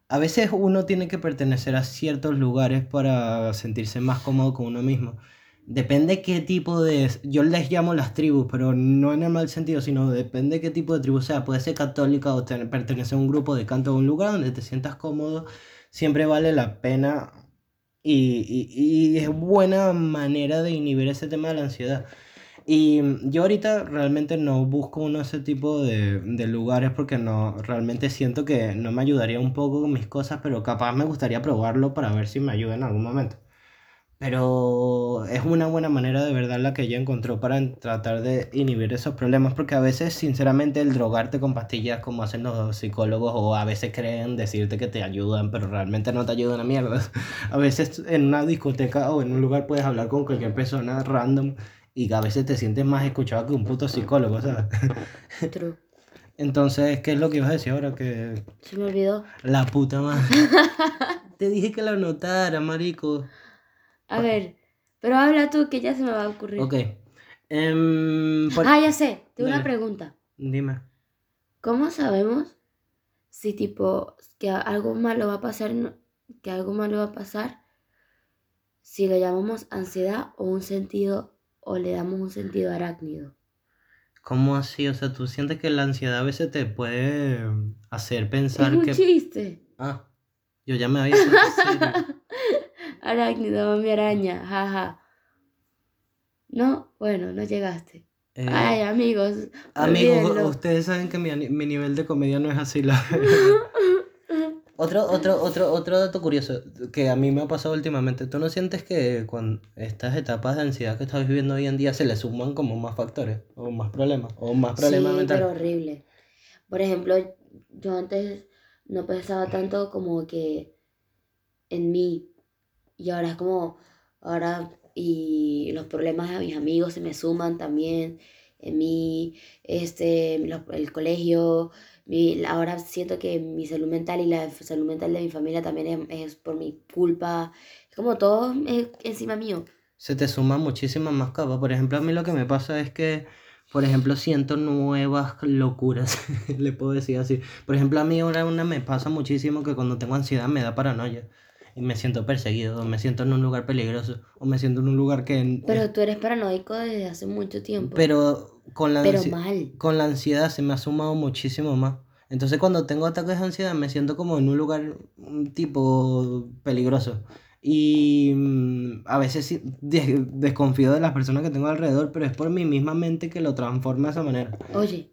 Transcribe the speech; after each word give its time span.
a 0.10 0.20
veces 0.20 0.50
uno 0.54 0.86
tiene 0.86 1.08
que 1.08 1.20
pertenecer 1.20 1.76
a 1.76 1.84
ciertos 1.84 2.36
lugares 2.38 2.86
para 2.86 3.54
sentirse 3.54 4.02
más 4.02 4.22
cómodo 4.22 4.54
con 4.54 4.68
uno 4.68 4.82
mismo. 4.84 5.18
Depende 5.68 6.22
qué 6.22 6.42
tipo 6.42 6.82
de... 6.84 7.10
Yo 7.24 7.42
les 7.44 7.72
llamo 7.72 7.94
las 7.96 8.14
tribus, 8.14 8.46
pero 8.52 8.74
no 8.74 9.14
en 9.14 9.24
el 9.24 9.32
mal 9.32 9.50
sentido, 9.50 9.82
sino 9.82 10.12
depende 10.12 10.62
qué 10.62 10.70
tipo 10.70 10.94
de 10.94 11.00
tribu 11.02 11.22
sea. 11.22 11.44
Puede 11.44 11.60
ser 11.60 11.74
católica 11.74 12.36
o 12.36 12.46
pertenecer 12.46 13.18
a 13.18 13.22
un 13.22 13.28
grupo 13.28 13.56
de 13.56 13.66
canto 13.66 13.94
o 13.94 13.98
un 13.98 14.06
lugar 14.06 14.32
donde 14.34 14.52
te 14.52 14.62
sientas 14.62 14.96
cómodo. 14.96 15.46
Siempre 15.90 16.26
vale 16.28 16.52
la 16.54 16.82
pena 16.82 17.32
y, 18.04 18.42
y, 18.48 19.16
y 19.16 19.20
es 19.20 19.30
buena 19.30 19.94
manera 19.94 20.62
de 20.64 20.72
inhibir 20.72 21.08
ese 21.10 21.28
tema 21.28 21.50
de 21.50 21.56
la 21.56 21.64
ansiedad. 21.64 22.06
Y 22.66 23.02
yo 23.32 23.44
ahorita 23.44 23.84
realmente 23.86 24.38
no 24.38 24.66
busco 24.66 25.02
uno 25.04 25.22
ese 25.22 25.40
tipo 25.42 25.82
de, 25.84 26.20
de 26.22 26.48
lugares 26.48 26.92
porque 26.92 27.18
no, 27.20 27.58
realmente 27.64 28.10
siento 28.12 28.46
que 28.46 28.76
no 28.76 28.92
me 28.92 29.02
ayudaría 29.04 29.40
un 29.40 29.54
poco 29.54 29.82
con 29.82 29.94
mis 29.94 30.08
cosas, 30.08 30.42
pero 30.44 30.64
capaz 30.64 30.94
me 30.94 31.06
gustaría 31.06 31.42
probarlo 31.42 31.94
para 31.96 32.14
ver 32.14 32.28
si 32.28 32.40
me 32.42 32.54
ayuda 32.54 32.76
en 32.76 32.84
algún 32.84 33.04
momento. 33.04 33.38
Pero 34.26 35.24
es 35.30 35.46
una 35.46 35.68
buena 35.68 35.88
manera 35.88 36.26
de 36.26 36.34
verdad 36.34 36.58
la 36.58 36.74
que 36.74 36.82
ella 36.82 36.98
encontró 36.98 37.40
para 37.40 37.62
tratar 37.76 38.24
de 38.24 38.50
inhibir 38.54 38.92
esos 38.92 39.14
problemas, 39.14 39.54
porque 39.54 39.76
a 39.76 39.80
veces, 39.80 40.16
sinceramente, 40.16 40.82
el 40.82 40.96
drogarte 40.96 41.40
con 41.40 41.54
pastillas 41.54 42.00
como 42.00 42.24
hacen 42.24 42.42
los 42.42 42.76
psicólogos 42.76 43.32
o 43.36 43.56
a 43.56 43.66
veces 43.66 43.92
creen 43.94 44.36
decirte 44.36 44.80
que 44.80 44.88
te 44.88 45.04
ayudan, 45.04 45.52
pero 45.52 45.68
realmente 45.68 46.12
no 46.12 46.26
te 46.26 46.32
ayudan 46.32 46.60
a 46.60 46.64
mierda. 46.64 47.04
A 47.52 47.58
veces 47.58 48.02
en 48.08 48.26
una 48.26 48.48
discoteca 48.48 49.12
o 49.12 49.22
en 49.22 49.32
un 49.32 49.42
lugar 49.42 49.68
puedes 49.68 49.86
hablar 49.86 50.08
con 50.08 50.26
cualquier 50.26 50.56
persona 50.56 51.04
random 51.04 51.54
y 51.94 52.12
a 52.12 52.20
veces 52.20 52.48
te 52.48 52.58
sientes 52.58 52.84
más 52.84 53.06
escuchado 53.06 53.46
que 53.46 53.54
un 53.54 53.64
puto 53.64 53.88
psicólogo, 53.88 54.42
¿sabes? 54.42 54.66
True. 55.52 55.76
Entonces, 56.38 57.00
¿qué 57.02 57.14
es 57.14 57.20
lo 57.20 57.30
que 57.30 57.38
ibas 57.38 57.50
a 57.52 57.54
decir 57.54 57.74
ahora? 57.74 57.94
Que 57.94 58.44
Se 58.62 58.76
me 58.76 58.86
olvidó. 58.86 59.24
la 59.44 59.68
puta 59.68 60.02
madre. 60.02 60.24
Te 61.38 61.48
dije 61.50 61.72
que 61.72 61.84
la 61.84 61.92
anotara, 61.92 62.60
marico. 62.60 63.26
A 64.08 64.22
ver, 64.22 64.56
pero 65.00 65.16
habla 65.18 65.50
tú 65.50 65.70
que 65.70 65.82
ya 65.82 65.94
se 65.96 66.04
me 66.04 66.12
va 66.12 66.24
a 66.26 66.30
ocurrir. 66.30 66.62
Ok. 66.62 66.74
Em, 67.50 68.50
por- 68.54 68.66
Ah, 68.68 68.80
ya 68.80 68.92
sé. 68.92 69.24
Tengo 69.36 69.48
una 69.50 69.58
Dale. 69.60 69.70
pregunta. 69.70 70.16
Dime. 70.38 70.82
¿Cómo 71.62 71.90
sabemos 71.92 72.58
si 73.30 73.54
tipo 73.54 74.16
que 74.38 74.50
algo 74.50 74.94
malo 74.96 75.28
va 75.28 75.36
a 75.36 75.42
pasar, 75.42 75.72
que 76.42 76.52
algo 76.52 76.74
malo 76.74 76.98
va 76.98 77.04
a 77.06 77.12
pasar, 77.12 77.66
si 78.82 79.08
lo 79.08 79.18
llamamos 79.18 79.68
ansiedad 79.72 80.34
o 80.38 80.46
un 80.46 80.62
sentido 80.62 81.36
o 81.60 81.78
le 81.78 81.92
damos 81.92 82.20
un 82.20 82.30
sentido 82.30 82.72
arácnido. 82.72 83.36
¿Cómo 84.22 84.56
así? 84.56 84.88
O 84.88 84.94
sea, 84.94 85.12
tú 85.14 85.28
sientes 85.28 85.60
que 85.60 85.70
la 85.70 85.84
ansiedad 85.84 86.20
a 86.20 86.24
veces 86.24 86.52
te 86.52 86.66
puede 86.66 87.40
hacer 87.90 88.30
pensar 88.30 88.74
es 88.74 88.80
un 88.80 88.86
que... 88.86 88.92
chiste. 88.94 89.68
Ah, 89.78 90.08
yo 90.66 90.76
ya 90.76 90.88
me 90.88 91.00
había. 91.00 91.16
Arácnido, 93.06 93.68
mami 93.68 93.92
araña, 93.92 94.46
jaja. 94.46 95.00
No, 96.50 96.94
bueno, 97.00 97.32
no 97.34 97.44
llegaste. 97.44 98.06
Eh, 98.34 98.48
Ay, 98.50 98.82
amigos. 98.82 99.50
amigos, 99.74 100.18
olvídenlo. 100.18 100.50
ustedes 100.50 100.86
saben 100.86 101.08
que 101.08 101.18
mi, 101.18 101.32
mi 101.50 101.66
nivel 101.66 101.96
de 101.96 102.06
comedia 102.06 102.40
no 102.40 102.52
es 102.52 102.58
así, 102.58 102.82
la. 102.82 103.02
Otro, 104.78 105.06
otro, 105.10 105.42
otro, 105.42 105.72
otro 105.72 106.00
dato 106.00 106.22
curioso 106.22 106.62
que 106.92 107.08
a 107.08 107.16
mí 107.16 107.32
me 107.32 107.44
ha 107.44 107.48
pasado 107.48 107.74
últimamente. 107.74 108.28
¿Tú 108.28 108.40
no 108.40 108.50
sientes 108.50 108.84
que 108.84 109.26
con 109.26 109.62
estas 109.78 110.18
etapas 110.18 110.58
de 110.58 110.64
ansiedad 110.64 110.98
que 110.98 111.06
estás 111.06 111.26
viviendo 111.26 111.54
hoy 111.54 111.66
en 111.66 111.78
día 111.78 111.94
se 111.94 112.04
le 112.04 112.18
suman 112.18 112.54
como 112.54 112.76
más 112.76 112.94
factores 112.98 113.40
o 113.56 113.72
más 113.72 113.90
problemas 113.92 114.34
o 114.38 114.54
más 114.54 114.74
problemas 114.74 115.14
sí, 115.14 115.18
mentales? 115.18 115.46
pero 115.46 115.56
horrible. 115.56 116.06
Por 116.68 116.82
ejemplo, 116.82 117.16
yo 117.70 117.98
antes 117.98 118.48
no 118.86 119.06
pensaba 119.06 119.50
tanto 119.50 119.90
como 119.92 120.28
que 120.28 120.76
en 121.70 121.92
mí. 121.92 122.35
Y 122.98 123.10
ahora 123.10 123.30
es 123.30 123.36
como, 123.36 123.78
ahora 124.22 124.72
y 124.94 125.72
los 125.74 125.86
problemas 125.88 126.32
de 126.32 126.40
mis 126.40 126.56
amigos 126.56 126.94
se 126.94 127.02
me 127.02 127.14
suman 127.14 127.58
también 127.58 128.20
en 128.60 128.78
mí, 128.78 129.36
este, 129.64 130.36
el 130.36 130.92
colegio, 130.92 131.72
mi, 132.06 132.44
ahora 132.46 132.80
siento 132.80 133.20
que 133.20 133.40
mi 133.40 133.68
salud 133.68 133.88
mental 133.88 134.22
y 134.22 134.26
la 134.28 134.50
salud 134.52 134.86
mental 134.86 135.14
de 135.14 135.22
mi 135.22 135.30
familia 135.30 135.62
también 135.62 136.08
es, 136.10 136.28
es 136.28 136.36
por 136.36 136.56
mi 136.56 136.82
culpa. 136.94 137.52
Es 137.90 137.96
como 137.96 138.18
todo 138.18 138.54
es 138.68 138.90
encima 139.04 139.36
mío. 139.36 139.66
se 139.98 140.16
te 140.16 140.28
suman 140.28 140.62
muchísimas 140.62 141.14
más 141.14 141.32
capas. 141.32 141.60
Por 141.60 141.72
ejemplo, 141.72 141.98
a 141.98 142.02
mí 142.02 142.14
lo 142.14 142.24
que 142.24 142.34
me 142.34 142.46
pasa 142.46 142.80
es 142.80 142.92
que, 142.92 143.26
por 143.72 143.84
ejemplo, 143.84 144.16
siento 144.16 144.58
nuevas 144.58 145.36
locuras, 145.42 146.20
le 146.58 146.72
puedo 146.74 146.94
decir 146.94 147.18
así. 147.20 147.42
Por 147.66 147.76
ejemplo, 147.76 148.00
a 148.00 148.04
mí 148.06 148.20
ahora 148.20 148.46
una 148.46 148.64
me 148.64 148.82
pasa 148.82 149.10
muchísimo 149.10 149.64
que 149.64 149.76
cuando 149.76 149.98
tengo 149.98 150.16
ansiedad 150.16 150.48
me 150.48 150.62
da 150.62 150.76
paranoia 150.76 151.30
y 151.76 151.82
me 151.82 151.96
siento 151.96 152.26
perseguido, 152.26 152.82
o 152.82 152.86
me 152.86 152.98
siento 152.98 153.24
en 153.24 153.34
un 153.34 153.42
lugar 153.42 153.66
peligroso, 153.66 154.22
o 154.40 154.46
me 154.46 154.58
siento 154.58 154.82
en 154.82 154.88
un 154.88 154.96
lugar 154.96 155.26
que... 155.26 155.62
Pero 155.68 155.92
tú 155.92 156.02
eres 156.02 156.18
paranoico 156.18 156.74
desde 156.74 157.06
hace 157.08 157.28
mucho 157.28 157.62
tiempo. 157.62 157.96
pero 157.96 158.62
con 158.74 158.94
la, 158.94 159.04
Pero 159.04 159.24
mal. 159.26 159.74
con 159.78 159.98
la 159.98 160.06
ansiedad 160.06 160.50
se 160.50 160.62
me 160.62 160.74
ha 160.74 160.78
sumado 160.78 161.16
muchísimo 161.16 161.76
más. 161.76 161.98
Entonces 162.30 162.58
cuando 162.60 162.86
tengo 162.88 163.06
ataques 163.06 163.38
de 163.40 163.46
ansiedad 163.46 163.74
me 163.74 163.90
siento 163.90 164.18
como 164.18 164.38
en 164.38 164.50
un 164.50 164.58
lugar 164.58 164.98
tipo 165.54 166.50
peligroso. 166.64 167.24
Y 167.62 168.34
mm, 168.36 169.04
a 169.06 169.18
veces 169.18 169.46
sí 169.46 169.62
de- 169.82 170.26
desconfío 170.32 170.92
de 170.94 171.00
las 171.00 171.12
personas 171.14 171.44
que 171.44 171.50
tengo 171.50 171.68
alrededor, 171.68 172.12
pero 172.12 172.26
es 172.26 172.36
por 172.36 172.50
mi 172.50 172.64
misma 172.66 172.94
mente 172.94 173.30
que 173.30 173.42
lo 173.42 173.54
transforma 173.56 174.08
de 174.08 174.12
esa 174.12 174.24
manera. 174.24 174.58
Oye, 174.74 175.12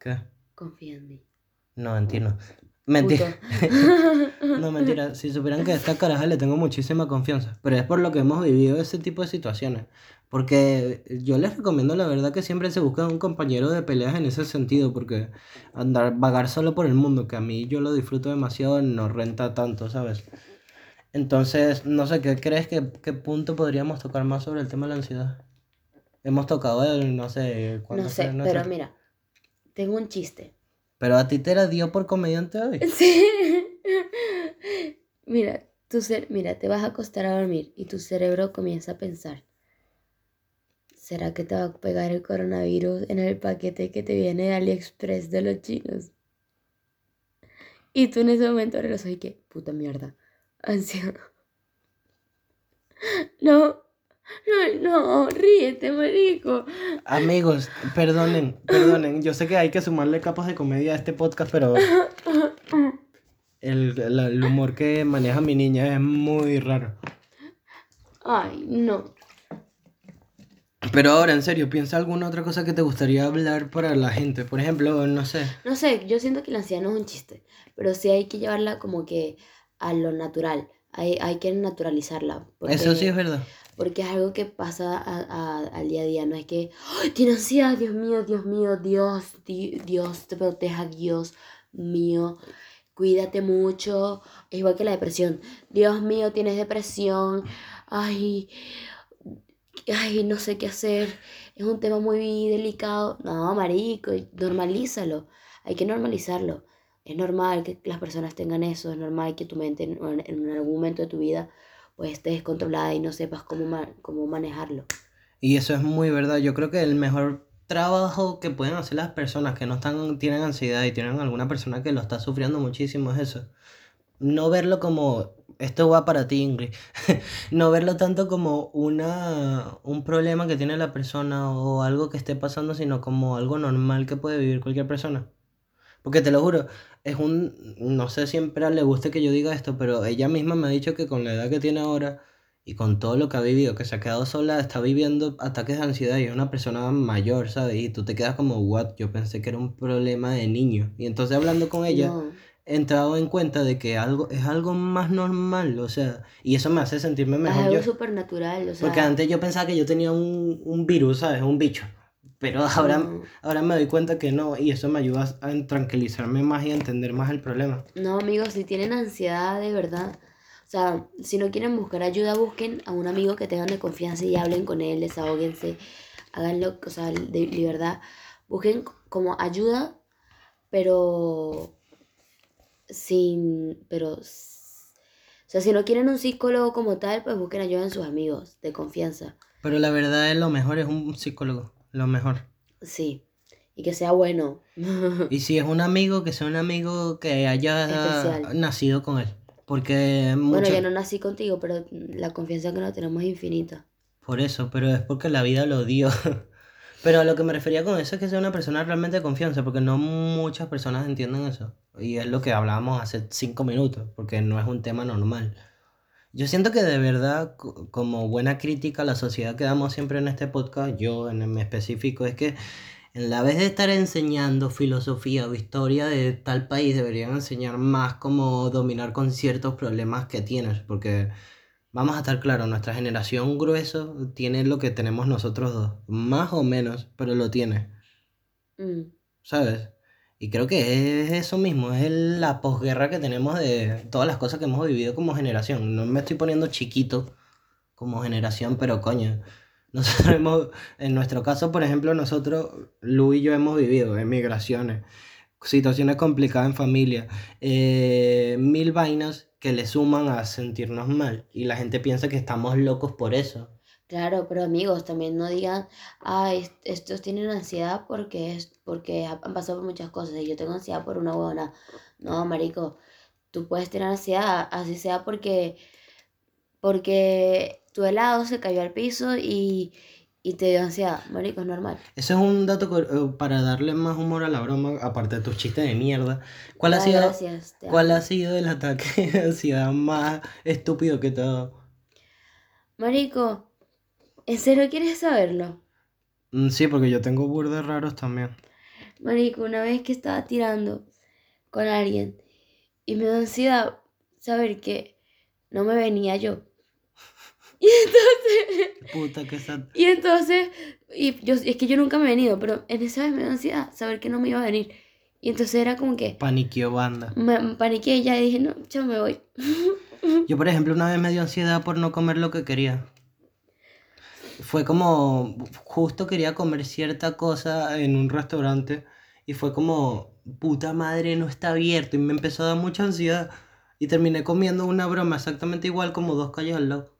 ¿Qué? 0.00 0.16
confía 0.54 0.96
en 0.96 1.08
mí. 1.08 1.22
No, 1.76 1.94
mentira. 1.94 2.36
Mentira. 2.88 3.36
No, 4.40 4.72
mentira. 4.72 5.14
Si 5.14 5.30
supieran 5.30 5.64
que 5.64 5.72
a 5.72 5.76
esta 5.76 5.96
caraja 5.96 6.26
le 6.26 6.36
tengo 6.36 6.56
muchísima 6.56 7.06
confianza. 7.06 7.58
Pero 7.62 7.76
es 7.76 7.84
por 7.84 8.00
lo 8.00 8.10
que 8.10 8.20
hemos 8.20 8.42
vivido 8.42 8.80
ese 8.80 8.98
tipo 8.98 9.22
de 9.22 9.28
situaciones. 9.28 9.84
Porque 10.30 11.02
yo 11.22 11.38
les 11.38 11.56
recomiendo 11.56 11.94
la 11.94 12.06
verdad 12.06 12.32
que 12.32 12.42
siempre 12.42 12.70
se 12.70 12.80
busquen 12.80 13.04
un 13.04 13.18
compañero 13.18 13.70
de 13.70 13.82
peleas 13.82 14.14
en 14.14 14.26
ese 14.26 14.44
sentido. 14.44 14.92
Porque 14.92 15.28
andar, 15.74 16.14
vagar 16.16 16.48
solo 16.48 16.74
por 16.74 16.86
el 16.86 16.94
mundo, 16.94 17.28
que 17.28 17.36
a 17.36 17.40
mí 17.40 17.68
yo 17.68 17.80
lo 17.80 17.92
disfruto 17.92 18.30
demasiado, 18.30 18.80
no 18.82 19.08
renta 19.08 19.54
tanto, 19.54 19.90
¿sabes? 19.90 20.24
Entonces, 21.12 21.84
no 21.84 22.06
sé, 22.06 22.20
¿qué 22.20 22.36
crees 22.36 22.68
que 22.68 22.90
qué 23.02 23.12
punto 23.12 23.54
podríamos 23.54 24.00
tocar 24.00 24.24
más 24.24 24.44
sobre 24.44 24.60
el 24.60 24.68
tema 24.68 24.86
de 24.86 24.90
la 24.90 24.96
ansiedad? 24.96 25.44
Hemos 26.24 26.46
tocado 26.46 26.84
el, 26.84 27.16
no 27.16 27.28
sé, 27.28 27.78
No 27.78 27.86
cuánto 27.86 28.08
sé, 28.08 28.32
pero 28.42 28.64
mira, 28.64 28.94
tengo 29.74 29.96
un 29.96 30.08
chiste. 30.08 30.57
Pero 30.98 31.16
a 31.16 31.28
ti 31.28 31.38
te 31.38 31.54
la 31.54 31.66
dio 31.66 31.92
por 31.92 32.06
comediante 32.06 32.58
hoy. 32.60 32.80
Sí. 32.96 33.24
Mira, 35.26 35.64
tu 35.88 35.98
cer- 35.98 36.26
mira, 36.28 36.58
te 36.58 36.66
vas 36.66 36.82
a 36.82 36.86
acostar 36.86 37.24
a 37.26 37.38
dormir 37.38 37.72
y 37.76 37.84
tu 37.84 38.00
cerebro 38.00 38.52
comienza 38.52 38.92
a 38.92 38.98
pensar. 38.98 39.44
¿Será 41.06 41.32
que 41.32 41.44
te 41.44 41.54
va 41.54 41.64
a 41.64 41.72
pegar 41.80 42.10
el 42.10 42.20
coronavirus 42.20 43.08
en 43.08 43.18
el 43.20 43.38
paquete 43.38 43.90
que 43.90 44.02
te 44.02 44.14
viene 44.14 44.48
de 44.48 44.54
AliExpress 44.56 45.30
de 45.30 45.40
los 45.40 45.62
chinos? 45.62 46.12
Y 47.92 48.08
tú 48.08 48.20
en 48.20 48.30
ese 48.30 48.46
momento 48.48 48.78
ojos 48.78 49.06
y 49.06 49.16
que, 49.16 49.42
puta 49.48 49.72
mierda, 49.72 50.14
ansiedad. 50.62 51.14
No, 53.40 53.82
no, 54.82 55.24
no, 55.24 55.28
ríete, 55.30 55.92
marico. 55.92 56.64
Amigos, 57.04 57.68
perdonen, 57.94 58.56
perdonen. 58.66 59.22
Yo 59.22 59.34
sé 59.34 59.46
que 59.46 59.56
hay 59.56 59.70
que 59.70 59.80
sumarle 59.80 60.20
capas 60.20 60.46
de 60.46 60.54
comedia 60.54 60.92
a 60.92 60.96
este 60.96 61.12
podcast, 61.12 61.50
pero 61.50 61.74
el, 63.60 63.98
el- 64.00 64.18
el 64.18 64.44
humor 64.44 64.74
que 64.74 65.04
maneja 65.04 65.40
mi 65.40 65.54
niña 65.54 65.92
es 65.94 66.00
muy 66.00 66.60
raro. 66.60 66.94
Ay, 68.24 68.64
no. 68.66 69.14
Pero 70.92 71.10
ahora, 71.10 71.32
en 71.32 71.42
serio, 71.42 71.68
piensa 71.68 71.96
alguna 71.96 72.28
otra 72.28 72.44
cosa 72.44 72.64
que 72.64 72.72
te 72.72 72.82
gustaría 72.82 73.24
hablar 73.26 73.70
para 73.70 73.94
la 73.96 74.10
gente. 74.10 74.44
Por 74.44 74.60
ejemplo, 74.60 75.06
no 75.06 75.24
sé. 75.24 75.44
No 75.64 75.74
sé, 75.74 76.06
yo 76.06 76.20
siento 76.20 76.42
que 76.42 76.52
la 76.52 76.58
ansiedad 76.58 76.82
no 76.82 76.90
es 76.90 76.96
un 77.00 77.04
chiste, 77.04 77.42
pero 77.74 77.94
sí 77.94 78.08
hay 78.10 78.26
que 78.26 78.38
llevarla 78.38 78.78
como 78.78 79.04
que 79.04 79.36
a 79.78 79.92
lo 79.92 80.12
natural. 80.12 80.68
Hay, 80.92 81.18
hay 81.20 81.38
que 81.38 81.52
naturalizarla. 81.52 82.46
Porque, 82.58 82.74
Eso 82.74 82.94
sí 82.94 83.06
es 83.06 83.14
verdad. 83.16 83.42
Porque 83.78 84.02
es 84.02 84.08
algo 84.08 84.32
que 84.34 84.44
pasa 84.46 84.98
a- 84.98 85.22
a- 85.40 85.66
al 85.68 85.88
día 85.88 86.02
a 86.02 86.06
día. 86.06 86.26
No 86.26 86.36
es 86.36 86.46
que, 86.46 86.70
"Ay, 87.02 87.10
tiene 87.10 87.32
ansiedad, 87.32 87.78
Dios 87.78 87.94
mío, 87.94 88.24
Dios 88.24 88.44
mío, 88.44 88.76
Dios, 88.76 89.24
di- 89.46 89.78
Dios 89.86 90.26
te 90.28 90.36
proteja, 90.36 90.86
Dios 90.86 91.34
mío. 91.72 92.38
Cuídate 92.94 93.42
mucho. 93.42 94.22
Es 94.50 94.58
igual 94.60 94.76
que 94.76 94.84
la 94.84 94.92
depresión. 94.92 95.40
Dios 95.70 96.02
mío, 96.02 96.32
tienes 96.32 96.56
depresión. 96.56 97.44
Ay, 97.86 98.48
ay, 99.92 100.24
no 100.24 100.36
sé 100.36 100.58
qué 100.58 100.66
hacer. 100.66 101.08
Es 101.56 101.64
un 101.66 101.80
tema 101.80 101.98
muy 102.00 102.48
delicado. 102.48 103.18
No, 103.24 103.54
marico, 103.54 104.12
normalízalo. 104.32 105.26
Hay 105.64 105.74
que 105.74 105.86
normalizarlo. 105.86 106.64
Es 107.04 107.16
normal 107.16 107.62
que 107.64 107.80
las 107.84 107.98
personas 107.98 108.34
tengan 108.34 108.62
eso. 108.62 108.92
Es 108.92 108.98
normal 108.98 109.34
que 109.34 109.46
tu 109.46 109.56
mente 109.56 109.84
en, 109.84 109.98
en 110.26 110.50
algún 110.50 110.74
momento 110.74 111.02
de 111.02 111.08
tu 111.08 111.18
vida 111.18 111.50
pues 111.98 112.12
esté 112.12 112.30
descontrolada 112.30 112.94
y 112.94 113.00
no 113.00 113.12
sepas 113.12 113.42
cómo, 113.42 113.66
ma- 113.66 113.90
cómo 114.02 114.26
manejarlo. 114.26 114.86
Y 115.40 115.56
eso 115.56 115.74
es 115.74 115.82
muy 115.82 116.10
verdad. 116.10 116.38
Yo 116.38 116.54
creo 116.54 116.70
que 116.70 116.82
el 116.82 116.94
mejor 116.94 117.46
trabajo 117.66 118.40
que 118.40 118.50
pueden 118.50 118.74
hacer 118.76 118.96
las 118.96 119.10
personas 119.10 119.58
que 119.58 119.66
no 119.66 119.74
están, 119.74 120.18
tienen 120.18 120.42
ansiedad 120.42 120.84
y 120.84 120.92
tienen 120.92 121.20
alguna 121.20 121.48
persona 121.48 121.82
que 121.82 121.92
lo 121.92 122.00
está 122.00 122.20
sufriendo 122.20 122.60
muchísimo 122.60 123.12
es 123.12 123.18
eso. 123.18 123.48
No 124.20 124.50
verlo 124.50 124.80
como, 124.80 125.32
esto 125.58 125.88
va 125.90 126.04
para 126.06 126.28
ti, 126.28 126.42
Ingrid. 126.42 126.74
no 127.52 127.70
verlo 127.72 127.96
tanto 127.98 128.28
como 128.28 128.70
una, 128.74 129.78
un 129.84 130.04
problema 130.04 130.46
que 130.48 130.56
tiene 130.56 130.76
la 130.78 130.92
persona 130.94 131.50
o 131.52 131.82
algo 131.82 132.10
que 132.10 132.18
esté 132.18 132.36
pasando, 132.36 132.74
sino 132.74 133.00
como 133.02 133.36
algo 133.36 133.58
normal 133.58 134.06
que 134.06 134.16
puede 134.16 134.38
vivir 134.38 134.60
cualquier 134.60 134.88
persona. 134.88 135.28
Porque 136.08 136.22
te 136.22 136.30
lo 136.30 136.40
juro, 136.40 136.68
es 137.04 137.16
un, 137.16 137.54
no 137.78 138.08
sé 138.08 138.22
si 138.22 138.30
siempre 138.30 138.70
le 138.70 138.82
guste 138.82 139.10
que 139.10 139.22
yo 139.22 139.30
diga 139.30 139.52
esto, 139.52 139.76
pero 139.76 140.02
ella 140.06 140.26
misma 140.26 140.54
me 140.54 140.66
ha 140.66 140.70
dicho 140.70 140.94
que 140.94 141.06
con 141.06 141.22
la 141.22 141.34
edad 141.34 141.50
que 141.50 141.60
tiene 141.60 141.80
ahora 141.80 142.22
y 142.64 142.76
con 142.76 142.98
todo 142.98 143.18
lo 143.18 143.28
que 143.28 143.36
ha 143.36 143.42
vivido, 143.42 143.74
que 143.74 143.84
se 143.84 143.94
ha 143.94 144.00
quedado 144.00 144.24
sola, 144.24 144.58
está 144.58 144.80
viviendo 144.80 145.36
ataques 145.38 145.76
de 145.76 145.84
ansiedad 145.84 146.16
y 146.16 146.24
es 146.24 146.32
una 146.32 146.50
persona 146.50 146.90
mayor, 146.92 147.50
¿sabes? 147.50 147.76
Y 147.76 147.90
tú 147.90 148.06
te 148.06 148.14
quedas 148.14 148.36
como, 148.36 148.56
what? 148.58 148.94
Yo 148.96 149.12
pensé 149.12 149.42
que 149.42 149.50
era 149.50 149.58
un 149.58 149.76
problema 149.76 150.32
de 150.32 150.48
niño. 150.48 150.94
Y 150.96 151.04
entonces 151.04 151.36
hablando 151.36 151.68
con 151.68 151.84
ella, 151.84 152.14
No, 152.14 152.32
he 152.64 152.76
entrado 152.76 153.18
en 153.18 153.26
cuenta 153.26 153.64
de 153.64 153.78
que 153.78 153.98
algo 153.98 154.30
es 154.30 154.46
algo 154.46 154.72
más 154.72 155.10
normal, 155.10 155.78
o 155.78 155.90
sea, 155.90 156.22
y 156.42 156.54
eso 156.54 156.70
me 156.70 156.80
hace 156.80 157.00
sentirme 157.00 157.36
es 157.36 157.42
mejor 157.42 157.64
algo 157.64 157.76
yo. 157.76 157.82
súper 157.82 158.12
natural, 158.14 158.66
o 158.70 158.74
sea, 158.74 158.86
Porque 158.86 159.00
antes 159.00 159.28
yo 159.28 159.38
pensaba 159.40 159.66
que 159.66 159.76
yo 159.76 159.84
tenía 159.84 160.10
un, 160.10 160.62
un 160.64 160.86
virus, 160.86 161.18
¿sabes? 161.18 161.42
Un 161.42 161.58
bicho. 161.58 161.84
Pero 162.38 162.62
ahora, 162.64 163.14
ahora 163.42 163.62
me 163.62 163.74
doy 163.74 163.86
cuenta 163.86 164.18
que 164.18 164.32
no, 164.32 164.56
y 164.56 164.70
eso 164.70 164.88
me 164.88 165.00
ayuda 165.00 165.38
a 165.40 165.66
tranquilizarme 165.66 166.42
más 166.42 166.64
y 166.64 166.70
a 166.72 166.74
entender 166.74 167.12
más 167.12 167.30
el 167.30 167.40
problema. 167.40 167.84
no, 167.94 168.18
amigos, 168.18 168.52
si 168.54 168.64
tienen 168.64 168.92
ansiedad 168.92 169.60
de 169.60 169.72
verdad, 169.72 170.18
o 170.66 170.70
sea, 170.70 171.08
si 171.22 171.38
no 171.38 171.50
quieren 171.50 171.76
buscar 171.76 172.02
ayuda, 172.02 172.34
busquen 172.34 172.82
a 172.86 172.92
un 172.92 173.06
amigo 173.06 173.36
que 173.36 173.48
tengan 173.48 173.66
de 173.68 173.78
confianza 173.78 174.24
y 174.24 174.36
hablen 174.36 174.64
con 174.64 174.80
él, 174.80 175.00
desahóguense, 175.00 175.78
háganlo, 176.32 176.78
o 176.84 176.90
sea, 176.90 177.10
de, 177.10 177.46
de 177.46 177.66
verdad, 177.66 178.00
busquen 178.48 178.84
como 179.08 179.36
ayuda, 179.40 179.98
pero 180.70 181.74
sin, 182.88 183.86
pero, 183.88 184.14
o 184.14 184.22
sea, 185.46 185.60
si 185.60 185.72
no 185.72 185.84
quieren 185.84 186.08
un 186.08 186.18
psicólogo 186.18 186.72
como 186.72 186.98
tal, 186.98 187.24
pues 187.24 187.36
busquen 187.38 187.60
ayuda 187.62 187.82
en 187.82 187.90
sus 187.90 188.06
amigos 188.06 188.58
de 188.62 188.72
confianza, 188.72 189.36
Pero 189.60 189.78
la 189.78 189.90
verdad 189.90 190.30
es 190.32 190.36
lo 190.36 190.50
mejor, 190.50 190.78
es 190.78 190.86
un 190.86 191.16
psicólogo, 191.16 191.72
lo 191.92 192.06
mejor. 192.06 192.42
sí. 192.82 193.24
y 193.74 193.82
que 193.82 193.94
sea 193.94 194.12
bueno. 194.12 194.60
Y 195.30 195.40
si 195.40 195.58
es 195.58 195.64
un 195.64 195.80
amigo, 195.80 196.24
que 196.24 196.32
sea 196.32 196.46
un 196.46 196.56
amigo 196.56 197.20
que 197.20 197.46
haya 197.46 197.84
Especial. 197.84 198.60
nacido 198.60 199.02
con 199.02 199.18
él. 199.18 199.28
Porque 199.66 200.34
Bueno, 200.36 200.66
yo 200.68 200.80
no 200.80 200.90
nací 200.90 201.18
contigo, 201.18 201.60
pero 201.60 201.84
la 201.90 202.30
confianza 202.30 202.72
que 202.72 202.80
nos 202.80 202.92
tenemos 202.92 203.22
es 203.22 203.28
infinita. 203.28 203.86
Por 204.24 204.40
eso, 204.40 204.70
pero 204.72 204.88
es 204.88 205.00
porque 205.00 205.28
la 205.28 205.42
vida 205.42 205.66
lo 205.66 205.84
dio. 205.84 206.10
Pero 207.02 207.20
a 207.20 207.24
lo 207.24 207.36
que 207.36 207.44
me 207.44 207.52
refería 207.52 207.84
con 207.84 207.98
eso 208.00 208.16
es 208.16 208.20
que 208.20 208.28
sea 208.28 208.40
una 208.40 208.50
persona 208.50 208.82
realmente 208.82 209.18
de 209.18 209.22
confianza, 209.22 209.62
porque 209.62 209.80
no 209.80 209.98
muchas 209.98 210.66
personas 210.66 211.06
entienden 211.06 211.46
eso. 211.46 211.72
Y 211.96 212.16
es 212.16 212.26
lo 212.26 212.42
que 212.42 212.52
hablábamos 212.52 213.00
hace 213.00 213.28
cinco 213.30 213.62
minutos, 213.62 214.08
porque 214.16 214.42
no 214.42 214.58
es 214.58 214.66
un 214.66 214.82
tema 214.82 215.04
normal. 215.04 215.54
Yo 216.32 216.46
siento 216.46 216.70
que 216.72 216.82
de 216.82 216.98
verdad, 216.98 217.56
co- 217.56 217.90
como 217.90 218.28
buena 218.28 218.58
crítica 218.58 219.02
a 219.02 219.04
la 219.04 219.14
sociedad 219.14 219.56
que 219.56 219.64
damos 219.64 219.92
siempre 219.94 220.18
en 220.18 220.28
este 220.28 220.46
podcast, 220.48 220.96
yo 220.98 221.30
en 221.30 221.50
mi 221.52 221.60
específico, 221.60 222.26
es 222.26 222.34
que 222.34 222.54
en 223.14 223.30
la 223.30 223.42
vez 223.42 223.56
de 223.58 223.66
estar 223.66 223.88
enseñando 223.90 224.70
filosofía 224.70 225.46
o 225.48 225.54
historia 225.54 226.06
de 226.06 226.32
tal 226.34 226.68
país, 226.68 226.94
deberían 226.94 227.32
enseñar 227.32 227.78
más 227.78 228.14
cómo 228.14 228.70
dominar 228.70 229.12
con 229.12 229.32
ciertos 229.32 229.74
problemas 229.74 230.26
que 230.26 230.42
tienes, 230.42 230.80
porque 230.82 231.30
vamos 231.92 232.14
a 232.16 232.18
estar 232.20 232.40
claros, 232.40 232.68
nuestra 232.68 232.94
generación 232.94 233.58
grueso 233.58 234.30
tiene 234.34 234.64
lo 234.64 234.78
que 234.78 234.90
tenemos 234.90 235.26
nosotros 235.26 235.72
dos, 235.72 235.94
más 236.06 236.52
o 236.52 236.62
menos, 236.62 237.08
pero 237.16 237.34
lo 237.34 237.50
tiene. 237.50 237.90
Mm. 238.78 239.12
¿sabes? 239.42 239.88
Y 240.40 240.50
creo 240.50 240.66
que 240.68 241.22
es 241.24 241.32
eso 241.32 241.58
mismo, 241.58 241.92
es 241.92 242.10
la 242.10 242.60
posguerra 242.60 243.10
que 243.10 243.18
tenemos 243.18 243.58
de 243.58 244.06
todas 244.10 244.26
las 244.28 244.36
cosas 244.36 244.60
que 244.60 244.66
hemos 244.66 244.86
vivido 244.86 245.14
como 245.14 245.34
generación. 245.34 245.96
No 245.96 246.06
me 246.06 246.20
estoy 246.20 246.36
poniendo 246.36 246.68
chiquito 246.68 247.34
como 247.94 248.22
generación, 248.22 248.76
pero 248.78 249.00
coño, 249.00 249.42
nosotros 249.92 250.36
hemos, 250.36 250.68
en 250.98 251.14
nuestro 251.14 251.42
caso, 251.42 251.72
por 251.72 251.82
ejemplo, 251.82 252.14
nosotros, 252.14 252.70
Lu 253.00 253.34
y 253.34 253.42
yo 253.42 253.52
hemos 253.54 253.76
vivido 253.78 254.16
emigraciones, 254.18 255.02
situaciones 255.62 256.16
complicadas 256.16 256.68
en 256.68 256.76
familia, 256.76 257.28
eh, 257.60 258.56
mil 258.60 258.92
vainas 258.92 259.48
que 259.58 259.72
le 259.72 259.86
suman 259.86 260.28
a 260.28 260.44
sentirnos 260.44 261.08
mal 261.08 261.46
y 261.52 261.64
la 261.64 261.76
gente 261.76 262.00
piensa 262.00 262.28
que 262.28 262.36
estamos 262.36 262.76
locos 262.78 263.12
por 263.12 263.34
eso. 263.34 263.70
Claro, 264.08 264.46
pero 264.48 264.64
amigos, 264.64 265.04
también 265.04 265.36
no 265.36 265.48
digan, 265.48 265.86
ah, 266.20 266.54
est- 266.54 266.72
estos 266.84 267.20
tienen 267.22 267.48
ansiedad 267.50 268.06
porque 268.08 268.56
es 268.56 268.66
porque 268.84 269.26
ha- 269.26 269.38
han 269.42 269.54
pasado 269.54 269.78
por 269.78 269.86
muchas 269.86 270.10
cosas 270.10 270.36
y 270.36 270.46
yo 270.48 270.56
tengo 270.56 270.72
ansiedad 270.72 271.04
por 271.04 271.18
una 271.18 271.34
buena. 271.34 271.74
No, 272.18 272.44
marico, 272.46 272.96
tú 273.52 273.68
puedes 273.68 273.90
tener 273.90 274.08
ansiedad, 274.08 274.68
así 274.72 274.96
sea 274.98 275.24
porque 275.24 275.76
porque 276.80 277.82
tu 277.92 278.04
helado 278.04 278.44
se 278.44 278.60
cayó 278.60 278.82
al 278.82 278.92
piso 278.92 279.36
y, 279.36 279.92
y 280.42 280.54
te 280.54 280.66
dio 280.70 280.82
ansiedad, 280.82 281.24
marico, 281.30 281.60
es 281.60 281.66
normal. 281.66 281.98
Ese 282.16 282.34
es 282.34 282.38
un 282.38 282.66
dato 282.66 282.98
eh, 282.98 283.34
para 283.38 283.62
darle 283.62 283.94
más 283.94 284.16
humor 284.18 284.44
a 284.44 284.48
la 284.48 284.60
broma, 284.60 284.98
aparte 285.02 285.36
de 285.36 285.42
tus 285.42 285.56
chistes 285.56 285.84
de 285.86 285.94
mierda. 285.94 286.40
¿Cuál 286.76 286.94
ha 286.94 287.00
Ay, 287.00 287.00
sido, 287.00 287.22
gracias, 287.22 287.78
te 287.78 287.88
cuál 287.88 288.10
amo. 288.10 288.12
ha 288.12 288.20
sido 288.22 288.56
el 288.56 288.68
ataque 288.68 289.30
de 289.32 289.40
ansiedad 289.40 289.92
más 289.92 290.40
estúpido 290.64 291.20
que 291.20 291.30
te 291.30 291.40
ha 291.42 291.46
dado? 291.46 291.78
Marico, 292.98 293.67
¿en 294.48 294.58
serio 294.58 294.88
quieres 294.90 295.18
saberlo? 295.18 295.80
Mm, 296.52 296.70
Sí, 296.70 296.88
porque 296.88 297.10
yo 297.10 297.20
tengo 297.20 297.46
burdes 297.46 297.84
raros 297.84 298.16
también. 298.16 298.50
Marico, 299.20 299.62
una 299.62 299.82
vez 299.82 300.02
que 300.02 300.12
estaba 300.12 300.44
tirando 300.44 301.04
con 301.70 301.86
alguien 301.86 302.40
y 303.06 303.14
me 303.16 303.24
dio 303.24 303.36
ansiedad 303.36 303.98
saber 304.38 304.80
que 304.80 305.16
no 305.70 305.84
me 305.84 305.94
venía 305.94 306.36
yo. 306.36 306.60
Y 307.80 307.86
entonces, 308.06 309.12
Puta 309.12 309.44
que 309.48 309.56
esa... 309.56 309.86
y 309.94 310.04
entonces, 310.06 310.70
y 311.14 311.34
yo, 311.44 311.54
es 311.54 311.76
que 311.76 311.86
yo 311.86 311.96
nunca 311.96 312.18
me 312.18 312.24
he 312.26 312.30
venido, 312.34 312.58
pero 312.58 312.84
en 312.88 313.02
esa 313.02 313.22
vez 313.22 313.32
me 313.32 313.42
dio 313.42 313.50
ansiedad 313.52 313.92
saber 313.94 314.18
que 314.18 314.28
no 314.28 314.40
me 314.40 314.48
iba 314.48 314.60
a 314.60 314.64
venir. 314.64 314.90
Y 315.40 315.50
entonces 315.50 315.76
era 315.80 315.94
como 315.96 316.16
que 316.16 316.30
Paniqueó 316.30 316.90
banda. 316.90 317.32
me, 317.36 317.60
me 317.60 317.74
paniqué 317.76 318.20
ya 318.22 318.36
y 318.36 318.46
dije, 318.46 318.58
no, 318.58 318.74
yo 318.90 319.04
me 319.04 319.20
voy. 319.20 319.40
Yo, 320.48 320.56
por 320.56 320.66
ejemplo, 320.66 320.92
una 320.94 321.08
vez 321.08 321.20
me 321.20 321.30
dio 321.30 321.40
ansiedad 321.42 321.84
por 321.84 321.96
no 321.98 322.10
comer 322.10 322.36
lo 322.38 322.50
que 322.50 322.64
quería. 322.64 323.06
Fue 324.60 324.84
como, 324.84 325.56
justo 325.84 326.26
quería 326.26 326.54
comer 326.54 326.84
cierta 326.84 327.36
cosa 327.36 327.98
en 328.00 328.16
un 328.16 328.28
restaurante 328.28 329.04
y 329.46 329.54
fue 329.54 329.72
como, 329.72 330.32
puta 330.58 330.92
madre, 330.92 331.36
no 331.36 331.48
está 331.48 331.70
abierto 331.70 332.16
y 332.16 332.18
me 332.18 332.32
empezó 332.32 332.64
a 332.64 332.68
dar 332.68 332.76
mucha 332.76 333.04
ansiedad 333.04 333.50
y 333.98 334.06
terminé 334.08 334.44
comiendo 334.44 334.86
una 334.86 335.06
broma 335.06 335.36
exactamente 335.36 335.86
igual 335.88 336.12
como 336.12 336.34
dos 336.34 336.50
calles 336.50 336.76
al 336.76 336.88
lado. 336.88 337.14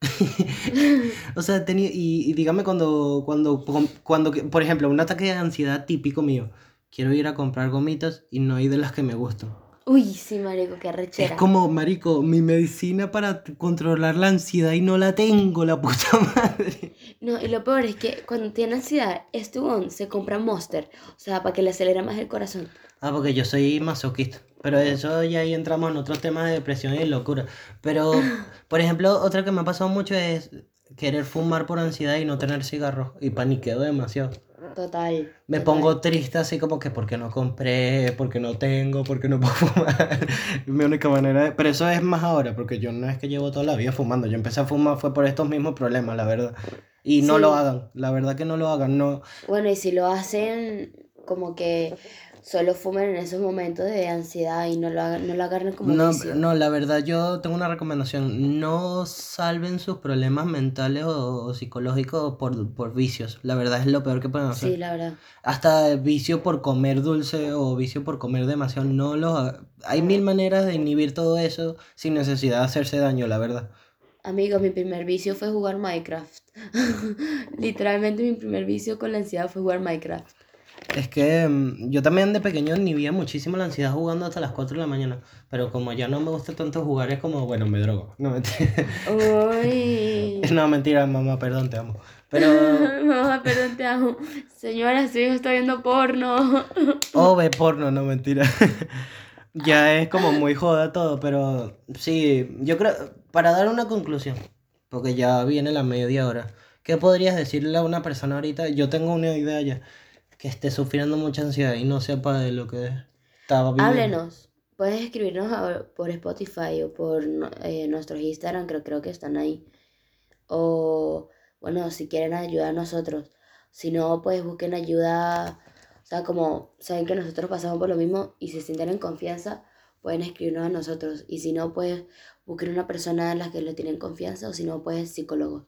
O 1.36 1.42
sea, 1.42 1.64
tenía, 1.64 1.90
y, 1.92 2.32
dígame 2.34 2.64
cuando, 2.64 3.22
cuando, 3.24 3.64
cuando, 4.02 4.32
por 4.50 4.62
ejemplo, 4.62 4.88
un 4.90 5.00
ataque 5.00 5.24
de 5.24 5.32
ansiedad 5.32 5.86
típico 5.86 6.22
mío, 6.22 6.50
quiero 6.90 7.12
ir 7.14 7.26
a 7.26 7.34
comprar 7.34 7.70
gomitas 7.70 8.24
y 8.30 8.40
no 8.40 8.56
hay 8.56 8.68
de 8.68 8.78
las 8.78 8.92
que 8.92 9.02
me 9.02 9.14
gustan. 9.14 9.61
Uy, 9.86 10.14
sí, 10.14 10.38
marico, 10.38 10.78
qué 10.78 10.88
Es 10.88 10.94
arrechera. 10.94 11.36
como, 11.36 11.68
marico, 11.68 12.22
mi 12.22 12.40
medicina 12.40 13.10
para 13.10 13.42
controlar 13.58 14.16
la 14.16 14.28
ansiedad 14.28 14.72
y 14.72 14.80
no 14.80 14.96
la 14.98 15.14
tengo, 15.14 15.64
la 15.64 15.80
puta 15.80 16.18
madre. 16.36 16.94
No, 17.20 17.40
y 17.40 17.48
lo 17.48 17.64
peor 17.64 17.84
es 17.84 17.96
que 17.96 18.24
cuando 18.26 18.52
tiene 18.52 18.74
ansiedad, 18.76 19.22
este 19.32 19.60
se 19.90 20.08
compra 20.08 20.38
Monster, 20.38 20.90
o 21.08 21.18
sea, 21.18 21.42
para 21.42 21.52
que 21.52 21.62
le 21.62 21.70
acelere 21.70 22.02
más 22.02 22.18
el 22.18 22.28
corazón. 22.28 22.68
Ah, 23.00 23.10
porque 23.12 23.34
yo 23.34 23.44
soy 23.44 23.80
masoquista. 23.80 24.38
Pero 24.62 24.78
eso 24.78 25.24
ya 25.24 25.40
ahí 25.40 25.54
entramos 25.54 25.90
en 25.90 25.96
otros 25.96 26.20
temas 26.20 26.46
de 26.46 26.52
depresión 26.52 26.94
y 26.94 27.04
locura. 27.04 27.46
Pero, 27.80 28.12
por 28.68 28.80
ejemplo, 28.80 29.20
otra 29.22 29.44
que 29.44 29.50
me 29.52 29.60
ha 29.62 29.64
pasado 29.64 29.90
mucho 29.90 30.14
es 30.14 30.50
querer 30.96 31.24
fumar 31.24 31.66
por 31.66 31.78
ansiedad 31.78 32.16
y 32.18 32.24
no 32.24 32.38
tener 32.38 32.64
cigarros. 32.64 33.12
Y 33.20 33.30
paniqueo 33.30 33.80
demasiado. 33.80 34.30
Total. 34.74 35.32
Me 35.48 35.58
total. 35.58 35.64
pongo 35.74 36.00
triste 36.00 36.38
así 36.38 36.58
como 36.58 36.78
que 36.78 36.90
porque 36.90 37.18
no 37.18 37.30
compré, 37.30 38.12
porque 38.16 38.40
no 38.40 38.56
tengo, 38.58 39.04
porque 39.04 39.28
no 39.28 39.38
puedo 39.40 39.52
fumar. 39.54 40.26
Mi 40.66 40.84
única 40.84 41.08
manera 41.08 41.44
de... 41.44 41.52
Pero 41.52 41.68
eso 41.68 41.88
es 41.88 42.02
más 42.02 42.22
ahora, 42.22 42.54
porque 42.54 42.78
yo 42.78 42.92
no 42.92 43.08
es 43.08 43.18
que 43.18 43.28
llevo 43.28 43.50
toda 43.50 43.64
la 43.64 43.76
vida 43.76 43.92
fumando. 43.92 44.26
Yo 44.26 44.34
empecé 44.36 44.60
a 44.60 44.64
fumar 44.66 44.98
fue 44.98 45.12
por 45.12 45.26
estos 45.26 45.48
mismos 45.48 45.74
problemas, 45.74 46.16
la 46.16 46.24
verdad. 46.24 46.54
Y 47.02 47.22
no 47.22 47.36
Sí. 47.36 47.40
lo 47.42 47.54
hagan, 47.54 47.90
la 47.94 48.10
verdad 48.12 48.36
que 48.36 48.44
no 48.44 48.56
lo 48.56 48.68
hagan, 48.68 48.96
no. 48.98 49.22
Bueno, 49.48 49.68
y 49.68 49.76
si 49.76 49.90
lo 49.92 50.06
hacen 50.06 50.92
como 51.26 51.54
que 51.54 51.94
solo 52.42 52.74
fumen 52.74 53.10
en 53.10 53.16
esos 53.16 53.40
momentos 53.40 53.86
de 53.86 54.08
ansiedad 54.08 54.66
y 54.66 54.76
no 54.76 54.90
lo, 54.90 55.18
no 55.18 55.34
lo 55.34 55.44
agarren 55.44 55.72
como 55.74 55.92
No, 55.94 56.12
no, 56.34 56.54
la 56.54 56.68
verdad 56.68 57.04
yo 57.04 57.40
tengo 57.40 57.54
una 57.56 57.68
recomendación. 57.68 58.58
No 58.60 59.06
salven 59.06 59.78
sus 59.78 59.98
problemas 59.98 60.46
mentales 60.46 61.04
o, 61.04 61.44
o 61.46 61.54
psicológicos 61.54 62.36
por, 62.36 62.74
por 62.74 62.94
vicios. 62.94 63.38
La 63.42 63.54
verdad 63.54 63.80
es 63.80 63.86
lo 63.86 64.02
peor 64.02 64.20
que 64.20 64.28
pueden 64.28 64.48
hacer. 64.48 64.70
Sí, 64.72 64.76
la 64.76 64.92
verdad. 64.92 65.14
Hasta 65.42 65.94
vicio 65.96 66.42
por 66.42 66.62
comer 66.62 67.02
dulce 67.02 67.52
o 67.52 67.76
vicio 67.76 68.04
por 68.04 68.18
comer 68.18 68.46
demasiado. 68.46 68.88
No 68.88 69.16
lo 69.16 69.36
ha- 69.36 69.60
Hay 69.84 70.02
mil 70.02 70.22
maneras 70.22 70.66
de 70.66 70.74
inhibir 70.74 71.14
todo 71.14 71.38
eso 71.38 71.76
sin 71.94 72.14
necesidad 72.14 72.58
de 72.58 72.64
hacerse 72.64 72.98
daño, 72.98 73.26
la 73.28 73.38
verdad. 73.38 73.70
Amigo, 74.24 74.58
mi 74.60 74.70
primer 74.70 75.04
vicio 75.04 75.34
fue 75.34 75.50
jugar 75.50 75.78
Minecraft. 75.78 76.42
Literalmente 77.58 78.22
mi 78.22 78.32
primer 78.34 78.64
vicio 78.64 78.98
con 78.98 79.12
la 79.12 79.18
ansiedad 79.18 79.48
fue 79.50 79.62
jugar 79.62 79.80
Minecraft. 79.80 80.41
Es 80.96 81.08
que 81.08 81.48
mm, 81.48 81.90
yo 81.90 82.02
también 82.02 82.32
de 82.32 82.40
pequeño 82.40 82.76
inhibía 82.76 83.12
muchísimo 83.12 83.56
la 83.56 83.64
ansiedad 83.64 83.92
jugando 83.92 84.26
hasta 84.26 84.40
las 84.40 84.52
4 84.52 84.76
de 84.76 84.80
la 84.80 84.86
mañana. 84.86 85.20
Pero 85.48 85.70
como 85.72 85.92
ya 85.92 86.08
no 86.08 86.20
me 86.20 86.30
gusta 86.30 86.52
tanto 86.54 86.84
jugar, 86.84 87.10
es 87.10 87.18
como, 87.18 87.46
bueno, 87.46 87.66
me 87.66 87.80
drogo. 87.80 88.14
No, 88.18 88.30
mentira. 88.30 88.86
Uy. 89.10 90.40
No, 90.52 90.68
mentira, 90.68 91.06
mamá, 91.06 91.38
perdón, 91.38 91.70
te 91.70 91.78
amo. 91.78 91.98
Pero... 92.28 92.48
Mamá, 93.04 93.42
perdón, 93.42 93.76
te 93.76 93.86
amo. 93.86 94.16
Señora, 94.54 95.08
su 95.08 95.18
hijo 95.18 95.32
está 95.34 95.52
viendo 95.52 95.82
porno. 95.82 96.64
Oh, 97.14 97.36
ve 97.36 97.50
porno, 97.50 97.90
no 97.90 98.02
mentira. 98.04 98.44
ya 99.54 99.94
es 100.00 100.08
como 100.08 100.32
muy 100.32 100.54
joda 100.54 100.92
todo, 100.92 101.20
pero 101.20 101.78
sí, 101.98 102.56
yo 102.60 102.78
creo, 102.78 102.92
para 103.30 103.52
dar 103.52 103.68
una 103.68 103.86
conclusión, 103.86 104.36
porque 104.88 105.14
ya 105.14 105.44
viene 105.44 105.72
la 105.72 105.82
media 105.82 106.26
hora, 106.26 106.48
¿qué 106.82 106.96
podrías 106.96 107.36
decirle 107.36 107.76
a 107.78 107.82
una 107.82 108.02
persona 108.02 108.36
ahorita? 108.36 108.68
Yo 108.68 108.88
tengo 108.88 109.12
una 109.12 109.36
idea 109.36 109.60
ya, 109.60 109.80
que 110.42 110.48
esté 110.48 110.72
sufriendo 110.72 111.16
mucha 111.16 111.42
ansiedad 111.42 111.74
y 111.74 111.84
no 111.84 112.00
sepa 112.00 112.40
de 112.40 112.50
lo 112.50 112.66
que 112.66 112.90
estaba 113.42 113.70
viviendo. 113.70 113.92
Háblenos. 113.92 114.50
Puedes 114.76 115.00
escribirnos 115.00 115.84
por 115.94 116.10
Spotify 116.10 116.82
o 116.82 116.92
por 116.92 117.22
eh, 117.62 117.86
nuestros 117.86 118.18
Instagram, 118.18 118.66
creo, 118.66 118.82
creo 118.82 119.00
que 119.00 119.10
están 119.10 119.36
ahí. 119.36 119.64
O, 120.48 121.28
bueno, 121.60 121.88
si 121.92 122.08
quieren 122.08 122.34
ayuda 122.34 122.70
a 122.70 122.72
nosotros. 122.72 123.30
Si 123.70 123.92
no, 123.92 124.20
pues 124.20 124.42
busquen 124.42 124.74
ayuda. 124.74 125.60
O 126.02 126.06
sea, 126.06 126.24
como 126.24 126.74
saben 126.80 127.06
que 127.06 127.14
nosotros 127.14 127.48
pasamos 127.48 127.78
por 127.78 127.88
lo 127.88 127.94
mismo 127.94 128.34
y 128.40 128.48
se 128.48 128.62
sienten 128.62 128.88
en 128.88 128.98
confianza, 128.98 129.62
pueden 130.00 130.22
escribirnos 130.22 130.66
a 130.66 130.70
nosotros. 130.70 131.24
Y 131.28 131.38
si 131.38 131.52
no, 131.52 131.72
pues 131.72 132.02
busquen 132.46 132.70
una 132.70 132.88
persona 132.88 133.30
en 133.30 133.38
la 133.38 133.52
que 133.52 133.62
le 133.62 133.74
tienen 133.74 133.96
confianza 133.96 134.48
o 134.48 134.52
si 134.52 134.64
no, 134.64 134.82
pues 134.82 135.08
psicólogos. 135.12 135.66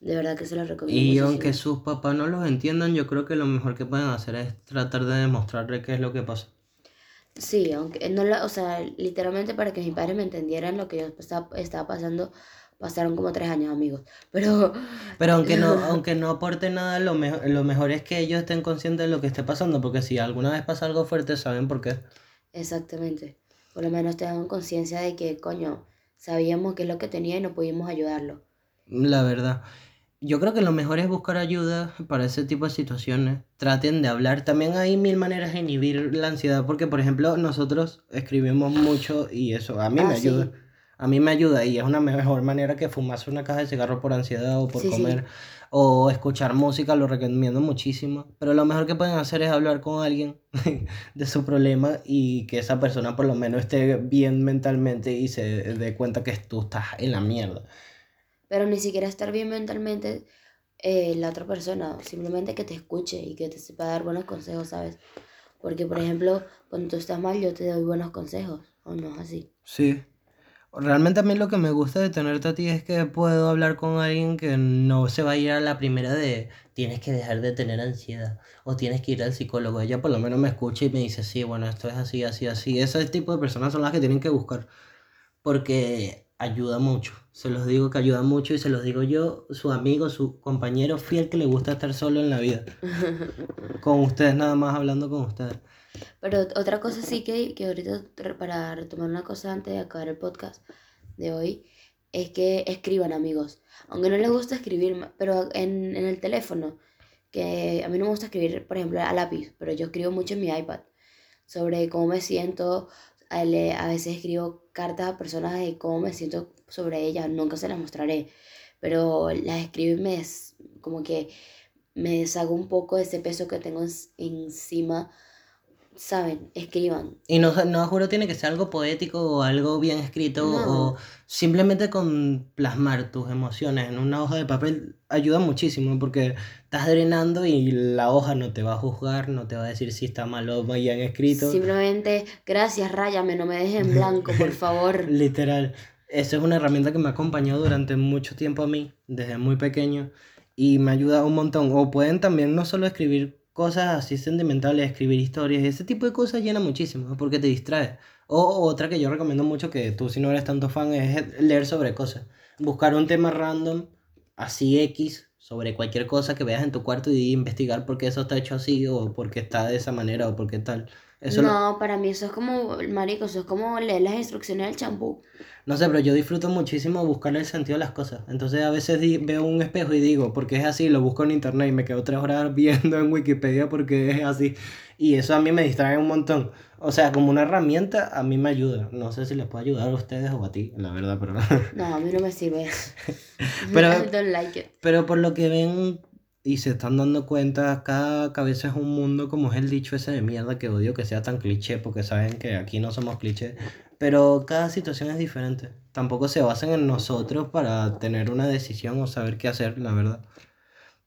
De 0.00 0.14
verdad 0.16 0.36
que 0.36 0.46
se 0.46 0.56
los 0.56 0.68
recomiendo. 0.68 1.14
Y 1.14 1.18
aunque 1.20 1.54
sus 1.54 1.78
papás 1.78 2.14
no 2.14 2.26
los 2.26 2.46
entiendan, 2.46 2.94
yo 2.94 3.06
creo 3.06 3.24
que 3.24 3.34
lo 3.34 3.46
mejor 3.46 3.74
que 3.74 3.86
pueden 3.86 4.08
hacer 4.08 4.34
es 4.34 4.62
tratar 4.66 5.06
de 5.06 5.14
demostrarle 5.16 5.80
qué 5.80 5.94
es 5.94 6.00
lo 6.00 6.12
que 6.12 6.22
pasa. 6.22 6.48
Sí, 7.36 7.72
aunque 7.72 8.08
no 8.10 8.24
la, 8.24 8.44
o 8.44 8.48
sea, 8.48 8.80
literalmente 8.98 9.54
para 9.54 9.72
que 9.72 9.80
mis 9.80 9.94
padres 9.94 10.16
me 10.16 10.22
entendieran 10.24 10.76
lo 10.76 10.88
que 10.88 10.98
yo 10.98 11.06
estaba, 11.18 11.48
estaba 11.56 11.86
pasando, 11.86 12.32
Pasaron 12.78 13.14
como 13.14 13.30
tres 13.32 13.50
años, 13.50 13.70
amigos. 13.74 14.02
Pero, 14.30 14.72
Pero 15.18 15.34
aunque 15.34 15.56
no, 15.56 15.68
aunque 15.84 16.14
no 16.16 16.30
aporte 16.30 16.68
nada, 16.70 16.98
lo, 16.98 17.14
mejo- 17.14 17.40
lo 17.46 17.62
mejor 17.64 17.92
es 17.92 18.02
que 18.02 18.18
ellos 18.18 18.40
estén 18.40 18.60
conscientes 18.62 19.06
de 19.06 19.10
lo 19.12 19.20
que 19.20 19.28
esté 19.28 19.44
pasando, 19.44 19.80
porque 19.80 20.02
si 20.02 20.18
alguna 20.18 20.50
vez 20.50 20.62
pasa 20.64 20.86
algo 20.86 21.04
fuerte, 21.04 21.36
saben 21.36 21.68
por 21.68 21.80
qué. 21.80 22.00
exactamente. 22.52 23.40
Por 23.74 23.82
lo 23.82 23.90
menos 23.90 24.16
te 24.16 24.24
dan 24.24 24.46
conciencia 24.46 25.00
de 25.00 25.16
que, 25.16 25.40
coño, 25.40 25.84
sabíamos 26.16 26.74
qué 26.76 26.82
es 26.84 26.88
lo 26.88 26.96
que 26.98 27.08
tenía 27.08 27.36
y 27.38 27.40
no 27.40 27.54
pudimos 27.54 27.88
ayudarlo. 27.88 28.44
La 28.86 29.22
verdad. 29.22 29.62
Yo 30.22 30.38
creo 30.38 30.52
que 30.52 30.60
lo 30.60 30.72
mejor 30.72 30.98
es 30.98 31.08
buscar 31.08 31.38
ayuda 31.38 31.94
para 32.06 32.26
ese 32.26 32.44
tipo 32.44 32.66
de 32.66 32.70
situaciones. 32.70 33.38
Traten 33.56 34.02
de 34.02 34.08
hablar. 34.08 34.44
También 34.44 34.76
hay 34.76 34.98
mil 34.98 35.16
maneras 35.16 35.54
de 35.54 35.60
inhibir 35.60 36.14
la 36.14 36.28
ansiedad, 36.28 36.66
porque 36.66 36.86
por 36.86 37.00
ejemplo 37.00 37.38
nosotros 37.38 38.04
escribimos 38.10 38.70
mucho 38.70 39.28
y 39.32 39.54
eso 39.54 39.80
a 39.80 39.88
mí 39.88 39.96
me 39.96 40.02
Ah, 40.02 40.14
sí. 40.16 40.28
ayuda. 40.28 40.50
A 40.98 41.06
mí 41.06 41.18
me 41.18 41.30
ayuda 41.30 41.64
y 41.64 41.78
es 41.78 41.82
una 41.84 42.00
mejor 42.00 42.42
manera 42.42 42.76
que 42.76 42.90
fumarse 42.90 43.30
una 43.30 43.42
caja 43.44 43.60
de 43.60 43.66
cigarro 43.66 44.02
por 44.02 44.12
ansiedad 44.12 44.60
o 44.60 44.68
por 44.68 44.82
Sí, 44.82 44.88
sí. 44.88 44.94
comer 44.94 45.24
o 45.70 46.10
escuchar 46.10 46.52
música, 46.52 46.94
lo 46.94 47.06
recomiendo 47.06 47.62
muchísimo. 47.62 48.26
Pero 48.38 48.52
lo 48.52 48.66
mejor 48.66 48.84
que 48.86 48.96
pueden 48.96 49.16
hacer 49.16 49.40
es 49.40 49.50
hablar 49.50 49.80
con 49.80 50.04
alguien 50.04 50.36
de 51.14 51.24
su 51.26 51.46
problema 51.46 52.00
y 52.04 52.46
que 52.46 52.58
esa 52.58 52.78
persona 52.78 53.16
por 53.16 53.24
lo 53.24 53.34
menos 53.34 53.60
esté 53.62 53.96
bien 53.96 54.44
mentalmente 54.44 55.12
y 55.12 55.28
se 55.28 55.42
dé 55.74 55.96
cuenta 55.96 56.22
que 56.22 56.36
tú 56.36 56.60
estás 56.60 56.84
en 56.98 57.12
la 57.12 57.22
mierda. 57.22 57.62
Pero 58.50 58.66
ni 58.66 58.80
siquiera 58.80 59.06
estar 59.06 59.30
bien 59.30 59.48
mentalmente 59.48 60.26
eh, 60.78 61.14
la 61.14 61.28
otra 61.28 61.46
persona, 61.46 61.96
simplemente 62.02 62.56
que 62.56 62.64
te 62.64 62.74
escuche 62.74 63.16
y 63.16 63.36
que 63.36 63.48
te 63.48 63.60
sepa 63.60 63.84
dar 63.84 64.02
buenos 64.02 64.24
consejos, 64.24 64.70
¿sabes? 64.70 64.98
Porque, 65.60 65.86
por 65.86 66.00
ejemplo, 66.00 66.42
cuando 66.68 66.88
tú 66.88 66.96
estás 66.96 67.20
mal, 67.20 67.40
yo 67.40 67.54
te 67.54 67.70
doy 67.70 67.84
buenos 67.84 68.10
consejos, 68.10 68.60
¿o 68.82 68.96
no 68.96 69.14
es 69.14 69.20
así? 69.20 69.52
Sí. 69.62 70.02
Realmente 70.72 71.20
a 71.20 71.22
mí 71.22 71.36
lo 71.36 71.46
que 71.46 71.58
me 71.58 71.70
gusta 71.70 72.00
de 72.00 72.10
tenerte 72.10 72.48
a 72.48 72.54
ti 72.54 72.68
es 72.68 72.82
que 72.82 73.06
puedo 73.06 73.48
hablar 73.50 73.76
con 73.76 73.98
alguien 74.00 74.36
que 74.36 74.56
no 74.56 75.08
se 75.08 75.22
va 75.22 75.32
a 75.32 75.36
ir 75.36 75.52
a 75.52 75.60
la 75.60 75.78
primera 75.78 76.12
de 76.12 76.48
tienes 76.74 76.98
que 77.00 77.12
dejar 77.12 77.40
de 77.40 77.52
tener 77.52 77.80
ansiedad 77.80 78.40
o 78.64 78.76
tienes 78.76 79.00
que 79.00 79.12
ir 79.12 79.22
al 79.22 79.32
psicólogo. 79.32 79.80
Ella 79.80 80.02
por 80.02 80.10
lo 80.10 80.18
menos 80.18 80.40
me 80.40 80.48
escucha 80.48 80.86
y 80.86 80.90
me 80.90 81.00
dice, 81.00 81.22
sí, 81.22 81.44
bueno, 81.44 81.68
esto 81.68 81.88
es 81.88 81.94
así, 81.94 82.24
así, 82.24 82.48
así. 82.48 82.80
Ese 82.80 83.04
tipo 83.06 83.32
de 83.32 83.38
personas 83.38 83.72
son 83.72 83.82
las 83.82 83.92
que 83.92 84.00
tienen 84.00 84.20
que 84.20 84.28
buscar 84.28 84.66
porque 85.42 86.29
ayuda 86.40 86.78
mucho. 86.78 87.12
Se 87.32 87.50
los 87.50 87.66
digo 87.66 87.90
que 87.90 87.98
ayuda 87.98 88.22
mucho 88.22 88.54
y 88.54 88.58
se 88.58 88.70
los 88.70 88.82
digo 88.82 89.02
yo, 89.02 89.46
su 89.50 89.70
amigo, 89.70 90.08
su 90.08 90.40
compañero 90.40 90.98
fiel 90.98 91.28
que 91.28 91.36
le 91.36 91.44
gusta 91.44 91.72
estar 91.72 91.92
solo 91.94 92.18
en 92.20 92.30
la 92.30 92.40
vida. 92.40 92.64
Con 93.82 94.00
ustedes 94.00 94.34
nada 94.34 94.56
más 94.56 94.74
hablando 94.74 95.08
con 95.08 95.22
ustedes. 95.22 95.58
Pero 96.20 96.40
otra 96.56 96.80
cosa 96.80 97.02
sí 97.02 97.24
que, 97.24 97.54
que 97.54 97.66
ahorita, 97.66 98.04
para 98.38 98.74
retomar 98.74 99.08
una 99.08 99.22
cosa 99.22 99.52
antes 99.52 99.74
de 99.74 99.80
acabar 99.80 100.08
el 100.08 100.18
podcast 100.18 100.66
de 101.16 101.32
hoy, 101.32 101.66
es 102.12 102.30
que 102.30 102.64
escriban 102.66 103.12
amigos. 103.12 103.62
Aunque 103.88 104.08
no 104.08 104.16
les 104.16 104.30
gusta 104.30 104.54
escribir, 104.54 105.12
pero 105.18 105.48
en, 105.52 105.94
en 105.94 106.06
el 106.06 106.20
teléfono, 106.20 106.78
que 107.30 107.82
a 107.84 107.88
mí 107.88 107.98
no 107.98 108.06
me 108.06 108.10
gusta 108.10 108.26
escribir, 108.26 108.66
por 108.66 108.78
ejemplo, 108.78 109.00
a 109.00 109.12
lápiz, 109.12 109.54
pero 109.58 109.72
yo 109.72 109.86
escribo 109.86 110.10
mucho 110.10 110.34
en 110.34 110.40
mi 110.40 110.48
iPad 110.48 110.80
sobre 111.50 111.88
cómo 111.88 112.06
me 112.06 112.20
siento. 112.20 112.88
A, 113.30 113.44
le- 113.44 113.72
a 113.74 113.86
veces 113.88 114.16
escribo 114.16 114.64
cartas 114.72 115.08
a 115.08 115.18
personas 115.18 115.58
de 115.58 115.78
cómo 115.78 116.00
me 116.00 116.12
siento 116.12 116.52
sobre 116.68 117.06
ellas, 117.06 117.28
nunca 117.30 117.56
se 117.56 117.68
las 117.68 117.78
mostraré, 117.78 118.28
pero 118.80 119.30
las 119.30 119.60
escribo 119.62 119.98
y 119.98 120.02
me, 120.02 120.22
como 120.82 121.02
que 121.02 121.28
me 121.94 122.18
deshago 122.20 122.54
un 122.54 122.68
poco 122.68 122.96
de 122.96 123.02
ese 123.04 123.20
peso 123.20 123.48
que 123.48 123.58
tengo 123.60 123.82
en- 123.82 123.90
encima. 124.18 125.10
Saben, 125.96 126.50
escriban. 126.54 127.18
Y 127.26 127.40
no, 127.40 127.52
no 127.66 127.86
juro 127.88 128.08
tiene 128.08 128.26
que 128.26 128.34
ser 128.34 128.50
algo 128.50 128.70
poético 128.70 129.20
o 129.38 129.42
algo 129.42 129.78
bien 129.80 129.98
escrito 129.98 130.44
No. 130.46 130.92
o 130.92 130.96
simplemente 131.26 131.90
con 131.90 132.50
plasmar 132.54 133.10
tus 133.12 133.30
emociones 133.30 133.88
en 133.90 133.98
una 133.98 134.22
hoja 134.22 134.36
de 134.36 134.46
papel 134.46 134.96
ayuda 135.08 135.40
muchísimo 135.40 135.98
porque 135.98 136.36
estás 136.70 136.86
drenando 136.86 137.44
y 137.46 137.72
la 137.72 138.12
hoja 138.12 138.36
no 138.36 138.52
te 138.52 138.62
va 138.62 138.74
a 138.74 138.76
juzgar, 138.76 139.28
no 139.28 139.48
te 139.48 139.56
va 139.56 139.64
a 139.64 139.68
decir 139.68 139.92
si 139.92 140.04
está 140.04 140.26
mal 140.26 140.48
o 140.50 140.62
bien 140.62 141.00
escrito. 141.00 141.50
Simplemente, 141.50 142.26
gracias, 142.46 142.92
ráyame, 142.92 143.34
no 143.34 143.44
me 143.44 143.56
dejes 143.56 143.84
en 143.84 143.94
blanco, 143.94 144.30
por 144.38 144.52
favor. 144.52 145.06
Literal. 145.10 145.74
Eso 146.08 146.36
es 146.36 146.42
una 146.44 146.54
herramienta 146.54 146.92
que 146.92 146.98
me 146.98 147.08
ha 147.08 147.10
acompañado 147.10 147.58
durante 147.58 147.96
mucho 147.96 148.36
tiempo 148.36 148.62
a 148.62 148.68
mí, 148.68 148.92
desde 149.08 149.36
muy 149.36 149.56
pequeño, 149.56 150.12
y 150.54 150.78
me 150.78 150.92
ayuda 150.92 151.24
un 151.24 151.34
montón. 151.34 151.72
O 151.72 151.90
pueden 151.90 152.20
también 152.20 152.54
no 152.54 152.64
solo 152.64 152.86
escribir 152.86 153.42
cosas 153.52 153.98
así 153.98 154.16
sentimentales, 154.16 154.88
escribir 154.88 155.18
historias, 155.18 155.64
ese 155.64 155.82
tipo 155.82 156.06
de 156.06 156.12
cosas 156.12 156.40
llena 156.40 156.60
muchísimo, 156.60 157.16
porque 157.16 157.40
te 157.40 157.48
distrae. 157.48 157.98
O 158.28 158.60
otra 158.60 158.88
que 158.88 159.00
yo 159.00 159.10
recomiendo 159.10 159.42
mucho, 159.42 159.70
que 159.70 159.90
tú 159.90 160.08
si 160.08 160.20
no 160.20 160.30
eres 160.30 160.44
tanto 160.44 160.68
fan, 160.68 160.94
es 160.94 161.42
leer 161.42 161.66
sobre 161.66 161.96
cosas. 161.96 162.26
Buscar 162.60 162.94
un 162.94 163.08
tema 163.08 163.32
random, 163.32 163.86
así 164.36 164.78
X, 164.78 165.29
sobre 165.40 165.74
cualquier 165.76 166.06
cosa 166.06 166.36
que 166.36 166.44
veas 166.44 166.62
en 166.64 166.72
tu 166.72 166.84
cuarto 166.84 167.10
y 167.10 167.32
investigar 167.32 167.86
por 167.86 167.98
qué 167.98 168.06
eso 168.08 168.22
está 168.22 168.38
hecho 168.38 168.54
así, 168.56 168.86
o 168.86 169.12
por 169.14 169.30
qué 169.30 169.40
está 169.40 169.66
de 169.68 169.76
esa 169.76 169.92
manera, 169.92 170.28
o 170.28 170.36
por 170.36 170.48
qué 170.48 170.60
tal. 170.60 170.88
Eso 171.20 171.42
lo- 171.42 171.54
no, 171.54 171.76
para 171.78 171.96
mí 171.96 172.10
eso 172.10 172.26
es 172.26 172.32
como, 172.32 172.76
marico, 172.88 173.24
eso 173.26 173.40
es 173.40 173.44
como 173.46 173.78
leer 173.80 174.02
las 174.02 174.14
instrucciones 174.14 174.66
del 174.66 174.76
champú. 174.76 175.22
No 175.66 175.76
sé, 175.76 175.86
pero 175.86 176.00
yo 176.00 176.14
disfruto 176.14 176.48
muchísimo 176.48 177.04
buscar 177.06 177.36
el 177.36 177.44
sentido 177.46 177.76
de 177.78 177.84
las 177.84 177.92
cosas. 177.92 178.22
Entonces 178.28 178.62
a 178.62 178.70
veces 178.70 179.00
di- 179.00 179.18
veo 179.18 179.44
un 179.44 179.62
espejo 179.62 179.92
y 179.94 180.00
digo, 180.00 180.32
porque 180.32 180.56
es 180.56 180.64
así, 180.64 180.88
lo 180.88 181.00
busco 181.00 181.24
en 181.24 181.30
internet 181.32 181.68
y 181.68 181.72
me 181.72 181.84
quedo 181.84 182.04
tres 182.04 182.18
horas 182.18 182.54
viendo 182.54 182.98
en 182.98 183.12
Wikipedia 183.12 183.68
porque 183.68 184.10
es 184.10 184.24
así. 184.24 184.54
Y 184.98 185.14
eso 185.14 185.34
a 185.34 185.40
mí 185.40 185.52
me 185.52 185.62
distrae 185.62 185.96
un 185.98 186.06
montón. 186.08 186.50
O 186.82 186.92
sea, 186.92 187.12
como 187.12 187.30
una 187.30 187.42
herramienta 187.42 188.18
a 188.18 188.22
mí 188.22 188.38
me 188.38 188.48
ayuda. 188.50 188.88
No 188.90 189.12
sé 189.12 189.26
si 189.26 189.34
les 189.34 189.46
puede 189.46 189.66
ayudar 189.66 189.88
a 189.90 189.94
ustedes 189.94 190.30
o 190.32 190.44
a 190.44 190.50
ti, 190.50 190.72
la 190.76 190.90
verdad, 190.92 191.18
pero... 191.20 191.34
No, 191.76 191.94
a 191.94 192.00
mí 192.00 192.10
no 192.12 192.20
me 192.20 192.32
sirve. 192.32 192.68
Pero- 193.72 193.88
I 194.04 194.10
don't 194.10 194.30
like 194.32 194.58
it. 194.58 194.66
Pero 194.80 195.06
por 195.06 195.18
lo 195.18 195.34
que 195.34 195.48
ven 195.48 196.00
y 196.42 196.56
se 196.56 196.70
están 196.70 196.96
dando 196.96 197.26
cuenta, 197.26 197.82
cada 197.84 198.32
cabeza 198.32 198.68
es 198.68 198.74
un 198.74 198.88
mundo, 198.90 199.28
como 199.28 199.52
es 199.52 199.58
el 199.58 199.68
dicho 199.68 199.94
ese 199.94 200.10
de 200.10 200.22
mierda 200.22 200.58
que 200.58 200.70
odio 200.70 200.94
que 200.94 201.04
sea 201.04 201.20
tan 201.20 201.36
cliché, 201.36 201.76
porque 201.76 202.02
saben 202.02 202.38
que 202.38 202.56
aquí 202.56 202.80
no 202.80 202.92
somos 202.92 203.18
cliché. 203.18 203.56
Pero 203.98 204.44
cada 204.46 204.70
situación 204.70 205.10
es 205.10 205.18
diferente. 205.18 205.68
Tampoco 205.92 206.28
se 206.28 206.40
basan 206.40 206.70
en 206.70 206.86
nosotros 206.86 207.48
para 207.48 207.98
tener 207.98 208.30
una 208.30 208.46
decisión 208.48 208.98
o 209.02 209.06
saber 209.06 209.36
qué 209.36 209.48
hacer, 209.48 209.78
la 209.78 209.92
verdad. 209.92 210.20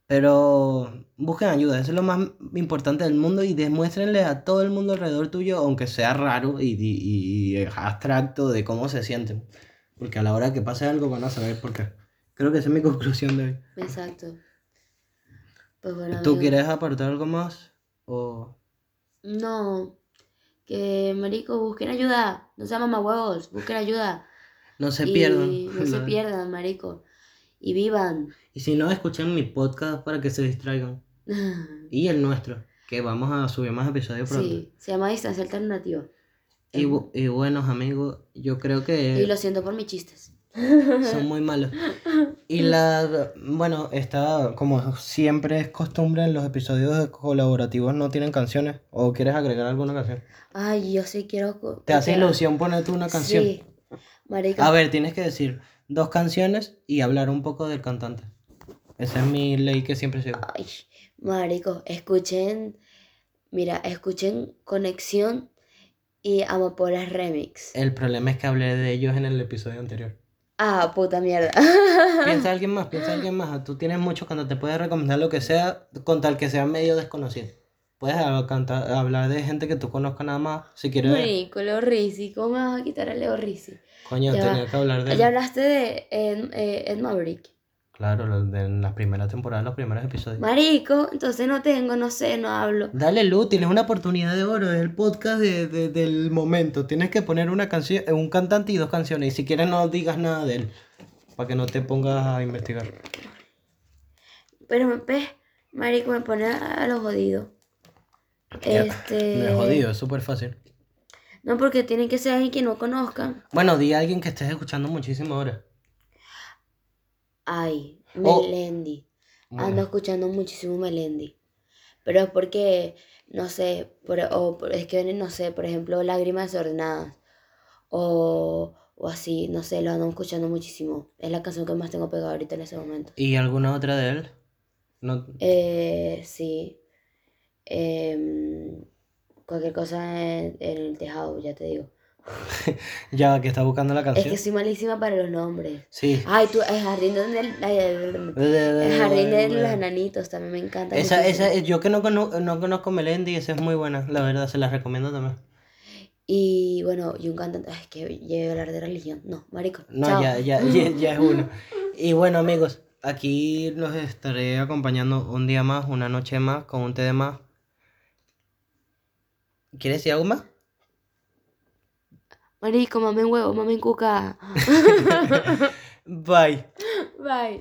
Pero 0.08 1.06
busquen 1.18 1.50
ayuda, 1.50 1.80
eso 1.80 1.92
es 1.92 1.96
lo 1.96 2.04
más 2.04 2.20
importante 2.56 3.04
del 3.06 3.16
mundo 3.16 3.44
y 3.44 3.54
demuéstrenle 3.54 4.24
a 4.24 4.44
todo 4.44 4.62
el 4.62 4.70
mundo 4.70 4.94
alrededor 4.94 5.30
tuyo, 5.30 5.58
aunque 5.58 5.88
sea 5.88 6.14
raro 6.14 6.60
y, 6.60 6.72
y- 6.80 7.58
y 7.58 7.66
abstracto, 7.76 8.50
de 8.50 8.64
cómo 8.64 8.90
se 8.90 9.04
sienten. 9.04 9.48
Porque 9.98 10.20
a 10.20 10.24
la 10.24 10.34
hora 10.34 10.54
que 10.54 10.62
pase 10.62 10.86
algo 10.88 11.10
van 11.10 11.24
a 11.24 11.30
saber 11.30 11.60
por 11.62 11.74
qué. 11.74 11.94
Creo 12.34 12.52
que 12.52 12.60
esa 12.60 12.70
es 12.70 12.74
mi 12.76 12.82
conclusión 12.90 13.38
de 13.38 13.44
hoy. 13.44 13.58
Exacto. 13.78 14.28
Pues 15.82 15.96
bueno, 15.96 16.22
¿Tú 16.24 16.38
quieres 16.40 16.68
aportar 16.68 17.10
algo 17.10 17.26
más? 17.26 17.74
O... 18.06 18.56
No, 19.24 19.98
que 20.66 21.14
marico, 21.16 21.60
busquen 21.60 21.90
ayuda. 21.90 22.50
No 22.58 22.66
sean 22.68 22.82
mamahuevos, 22.82 23.52
busquen 23.52 23.78
ayuda. 23.78 24.28
No 24.80 24.92
se 24.92 25.06
y 25.06 25.14
pierdan. 25.14 25.66
no 25.76 25.86
se 25.86 26.00
pierdan, 26.06 26.52
marico. 26.52 27.04
Y 27.66 27.74
vivan. 27.74 28.28
Y 28.54 28.60
si 28.60 28.76
no, 28.76 28.92
escuchen 28.92 29.34
mi 29.34 29.44
podcast 29.44 30.04
para 30.04 30.20
que 30.20 30.30
se 30.30 30.42
distraigan. 30.44 31.02
Y 31.90 32.08
el 32.10 32.22
nuestro, 32.22 32.64
que 32.90 33.02
vamos 33.02 33.32
a 33.32 33.48
subir 33.48 33.72
más 33.72 33.88
episodios 33.88 34.28
pronto. 34.30 34.48
Sí, 34.50 34.74
se 34.80 34.92
llama 34.92 35.10
distancia 35.10 35.44
alternativa. 35.44 36.04
Y, 36.72 36.86
bu- 36.86 37.12
y 37.14 37.28
buenos 37.28 37.70
amigos, 37.70 38.18
yo 38.34 38.58
creo 38.58 38.80
Y 38.80 38.84
que 38.84 39.26
lo 39.28 39.38
siento 39.38 39.64
por 39.64 39.74
mis 39.76 39.86
chistes. 39.86 40.34
son 40.54 41.28
muy 41.28 41.40
malos. 41.52 41.72
Y 42.48 42.62
la, 42.64 43.32
bueno, 43.46 43.90
está, 43.94 44.54
como 44.56 44.96
siempre 44.98 45.60
es 45.60 45.70
costumbre 45.70 46.24
en 46.26 46.34
los 46.34 46.44
episodios 46.46 47.08
colaborativos 47.10 47.94
no 47.94 48.10
tienen 48.10 48.32
canciones. 48.32 48.82
¿O 48.90 49.14
quieres 49.14 49.36
agregar 49.36 49.68
alguna 49.68 49.94
canción? 49.94 50.22
Ay, 50.54 50.94
yo 50.94 51.04
sí 51.04 51.28
quiero. 51.30 51.60
¿Te 51.86 51.94
hace 51.94 52.14
ilusión 52.14 52.58
ponerte 52.58 52.92
una 52.92 53.08
canción? 53.08 53.44
Sí. 53.44 53.64
A 54.58 54.72
ver, 54.72 54.90
tienes 54.90 55.14
que 55.14 55.22
decir 55.22 55.62
dos 55.94 56.10
canciones 56.10 56.78
y 56.88 57.02
hablar 57.02 57.30
un 57.30 57.42
poco 57.44 57.68
del 57.68 57.82
cantante. 57.82 58.24
Esa 58.98 59.20
es 59.20 59.26
mi 59.26 59.58
ley 59.58 59.84
que 59.84 59.96
siempre 59.96 60.22
sigo. 60.22 60.40
Ay, 60.56 60.66
marico, 61.20 61.82
escuchen. 61.86 62.78
Mira, 63.52 63.78
escuchen 63.78 64.56
Conexión 64.64 65.50
y 66.22 66.42
Amapolas 66.44 67.10
Remix. 67.12 67.76
El 67.76 67.94
problema 67.94 68.32
es 68.32 68.38
que 68.38 68.48
hablé 68.48 68.76
de 68.76 68.92
ellos 68.92 69.16
en 69.16 69.26
el 69.26 69.40
episodio 69.40 69.80
anterior. 69.80 70.18
Ah, 70.58 70.92
puta 70.96 71.20
mierda. 71.20 71.52
Piensa 72.26 72.52
alguien 72.52 72.72
más, 72.72 72.88
piensa 72.88 73.14
alguien 73.14 73.36
más. 73.36 73.64
Tú 73.64 73.78
tienes 73.78 74.00
mucho 74.00 74.26
cuando 74.28 74.48
te 74.48 74.56
puedes 74.56 74.78
recomendar 74.78 75.20
lo 75.20 75.30
que 75.30 75.42
sea, 75.42 75.88
con 76.04 76.22
tal 76.22 76.38
que 76.38 76.50
sea 76.50 76.66
medio 76.66 76.96
desconocido. 76.96 77.48
Puedes 77.98 78.18
cantar- 78.48 78.92
hablar 78.92 79.30
de 79.30 79.44
gente 79.44 79.68
que 79.68 79.76
tú 79.76 79.90
conozcas 79.90 80.26
nada 80.26 80.40
más. 80.40 80.66
Si 80.76 80.92
quieres, 80.92 81.12
Marico, 81.12 81.62
Leo 81.62 81.82
Rizzi. 81.82 82.34
¿Cómo 82.34 82.50
me 82.50 82.60
vas 82.60 82.82
a 82.82 82.84
quitar 82.84 83.10
a 83.10 83.14
Leo 83.16 83.36
Rizzi? 83.38 83.74
Coño, 84.10 84.34
Ya 84.34 84.50
tenía 84.50 84.66
que 84.68 84.78
hablar 84.78 85.04
de 85.04 85.18
Ya 85.18 85.28
hablaste 85.28 85.62
de 85.62 86.08
Ed, 86.12 86.50
eh, 86.54 86.84
Ed 86.88 87.00
Maverick. 87.00 87.50
Claro, 87.92 88.26
en 88.56 88.82
las 88.82 88.94
primeras 88.94 89.30
temporadas, 89.30 89.64
los 89.64 89.76
primeros 89.76 90.04
episodios. 90.04 90.40
Marico, 90.42 91.10
entonces 91.12 91.48
no 91.48 91.62
tengo, 91.62 91.96
no 91.96 92.10
sé, 92.10 92.38
no 92.38 92.50
hablo. 92.50 92.90
Dale, 92.92 93.24
Lu, 93.24 93.48
tienes 93.48 93.70
una 93.70 93.82
oportunidad 93.82 94.36
de 94.36 94.44
oro, 94.44 94.72
es 94.72 94.82
el 94.82 94.94
podcast 94.96 95.40
de, 95.40 95.68
de- 95.68 95.90
del 95.90 96.32
momento. 96.32 96.88
Tienes 96.88 97.12
que 97.12 97.22
poner 97.22 97.52
una 97.52 97.70
canción, 97.70 98.04
un 98.12 98.30
cantante 98.30 98.72
y 98.72 98.78
dos 98.78 98.90
canciones. 98.90 99.32
Y 99.34 99.36
si 99.36 99.46
quieres 99.46 99.68
no 99.70 99.88
digas 99.90 100.18
nada 100.18 100.44
de 100.46 100.56
él. 100.56 100.72
para 101.36 101.48
que 101.48 101.56
no 101.56 101.68
te 101.68 101.82
pongas 101.82 102.26
a 102.26 102.42
investigar. 102.42 102.86
Pero 104.68 104.88
me 104.88 104.98
ves, 104.98 105.30
marico, 105.72 106.12
me 106.12 106.22
pone 106.22 106.46
a 106.46 106.88
lo 106.88 107.00
jodido. 107.00 107.52
Este... 108.62 109.38
No 109.38 109.48
es 109.50 109.56
jodido, 109.56 109.92
es 109.92 109.98
súper 109.98 110.22
fácil. 110.22 110.58
No, 111.44 111.58
porque 111.58 111.84
tiene 111.84 112.08
que 112.10 112.18
ser 112.18 112.34
alguien 112.34 112.52
que 112.52 112.62
no 112.64 112.78
conozcan. 112.80 113.44
Bueno, 113.54 113.78
di 113.78 113.94
a 113.94 114.00
alguien 114.00 114.20
que 114.22 114.30
estés 114.30 114.50
escuchando 114.50 114.90
muchísimo 114.90 115.36
ahora. 115.36 115.64
Ay, 117.46 118.02
O- 118.16 118.42
Melendi. 118.42 119.06
Bueno. 119.50 119.68
Ando 119.68 119.82
escuchando 119.84 120.28
muchísimo 120.28 120.78
Melendi. 120.78 121.38
Pero 122.06 122.22
es 122.22 122.30
porque, 122.32 122.96
no 123.28 123.50
sé, 123.50 123.92
por- 124.06 124.20
o 124.32 124.58
por- 124.58 124.74
es 124.74 124.88
que, 124.88 125.14
no 125.14 125.30
sé, 125.30 125.52
por 125.52 125.66
ejemplo, 125.66 126.04
Lágrimas 126.04 126.52
Desordenadas. 126.52 127.16
O, 127.90 128.76
o 128.96 129.08
así, 129.10 129.48
no 129.50 129.64
sé, 129.64 129.82
lo 129.82 129.92
ando 129.92 130.10
escuchando 130.10 130.50
muchísimo. 130.50 131.12
Es 131.20 131.32
la 131.32 131.44
canción 131.44 131.66
que 131.66 131.76
más 131.76 131.92
tengo 131.92 132.10
pegada 132.10 132.32
ahorita 132.34 132.56
en 132.56 132.62
ese 132.62 132.78
momento. 132.78 133.14
¿Y 133.16 133.36
alguna 133.36 133.74
otra 133.76 133.98
de 133.98 134.10
él? 134.10 134.32
No, 135.02 135.26
Eh, 135.40 136.24
sí. 136.26 136.80
Em, 137.66 138.84
cualquier 139.46 139.74
cosa 139.74 140.22
en, 140.22 140.58
el 140.60 140.98
tejado, 140.98 141.40
ya 141.40 141.54
te 141.56 141.66
digo. 141.66 141.90
ya 143.12 143.42
que 143.42 143.50
está 143.50 143.64
buscando 143.64 143.94
la 143.94 144.00
Es 144.00 144.06
canción. 144.06 144.30
que 144.30 144.38
soy 144.38 144.52
malísima 144.54 145.00
para 145.00 145.16
los 145.18 145.30
nombres. 145.30 145.82
Sí. 145.90 146.24
Ay, 146.26 146.48
tú, 146.52 146.60
el 146.62 146.82
jardín 146.82 147.16
donde 147.16 147.40
el, 147.42 148.98
jardín 148.98 149.30
de 149.30 149.50
los 149.50 149.70
enanitos 149.70 150.30
también 150.30 150.52
me 150.54 150.60
encanta. 150.60 150.96
Esa, 150.96 151.26
esa, 151.28 151.54
yo 151.56 151.80
que 151.82 151.90
no, 151.90 152.02
cono- 152.02 152.40
no 152.40 152.60
conozco 152.60 152.92
Melendi, 152.92 153.36
esa 153.36 153.52
es 153.54 153.62
muy 153.62 153.76
buena, 153.76 154.08
la 154.10 154.22
verdad, 154.22 154.48
se 154.48 154.58
la 154.58 154.70
recomiendo 154.70 155.12
también. 155.12 155.38
Y 156.26 156.82
bueno, 156.84 157.16
y 157.20 157.28
un 157.28 157.36
cantante, 157.36 157.70
es 157.70 157.88
que 157.88 158.08
llegué 158.08 158.48
a 158.48 158.52
hablar 158.52 158.72
de 158.72 158.80
religión. 158.80 159.22
No, 159.26 159.46
marico. 159.52 159.84
No, 159.90 160.08
chao. 160.08 160.22
ya, 160.22 160.40
ya, 160.40 160.62
ya, 160.62 160.90
ya 160.98 161.14
es 161.14 161.20
uno. 161.20 161.50
Y 161.98 162.14
bueno, 162.14 162.40
amigos, 162.40 162.82
aquí 163.02 163.72
los 163.72 163.94
estaré 163.96 164.58
acompañando 164.60 165.30
un 165.30 165.48
día 165.48 165.64
más, 165.64 165.88
una 165.90 166.08
noche 166.08 166.40
más, 166.40 166.64
con 166.64 166.82
un 166.82 166.94
té 166.94 167.02
de 167.02 167.12
más. 167.14 167.40
¿Quieres 169.80 170.00
decir 170.00 170.14
algo 170.14 170.26
más? 170.26 170.44
Marico, 172.62 173.00
mamen 173.00 173.26
huevo, 173.26 173.54
mamen 173.54 173.80
cuca. 173.80 174.38
Bye. 176.06 176.66
Bye. 177.20 177.52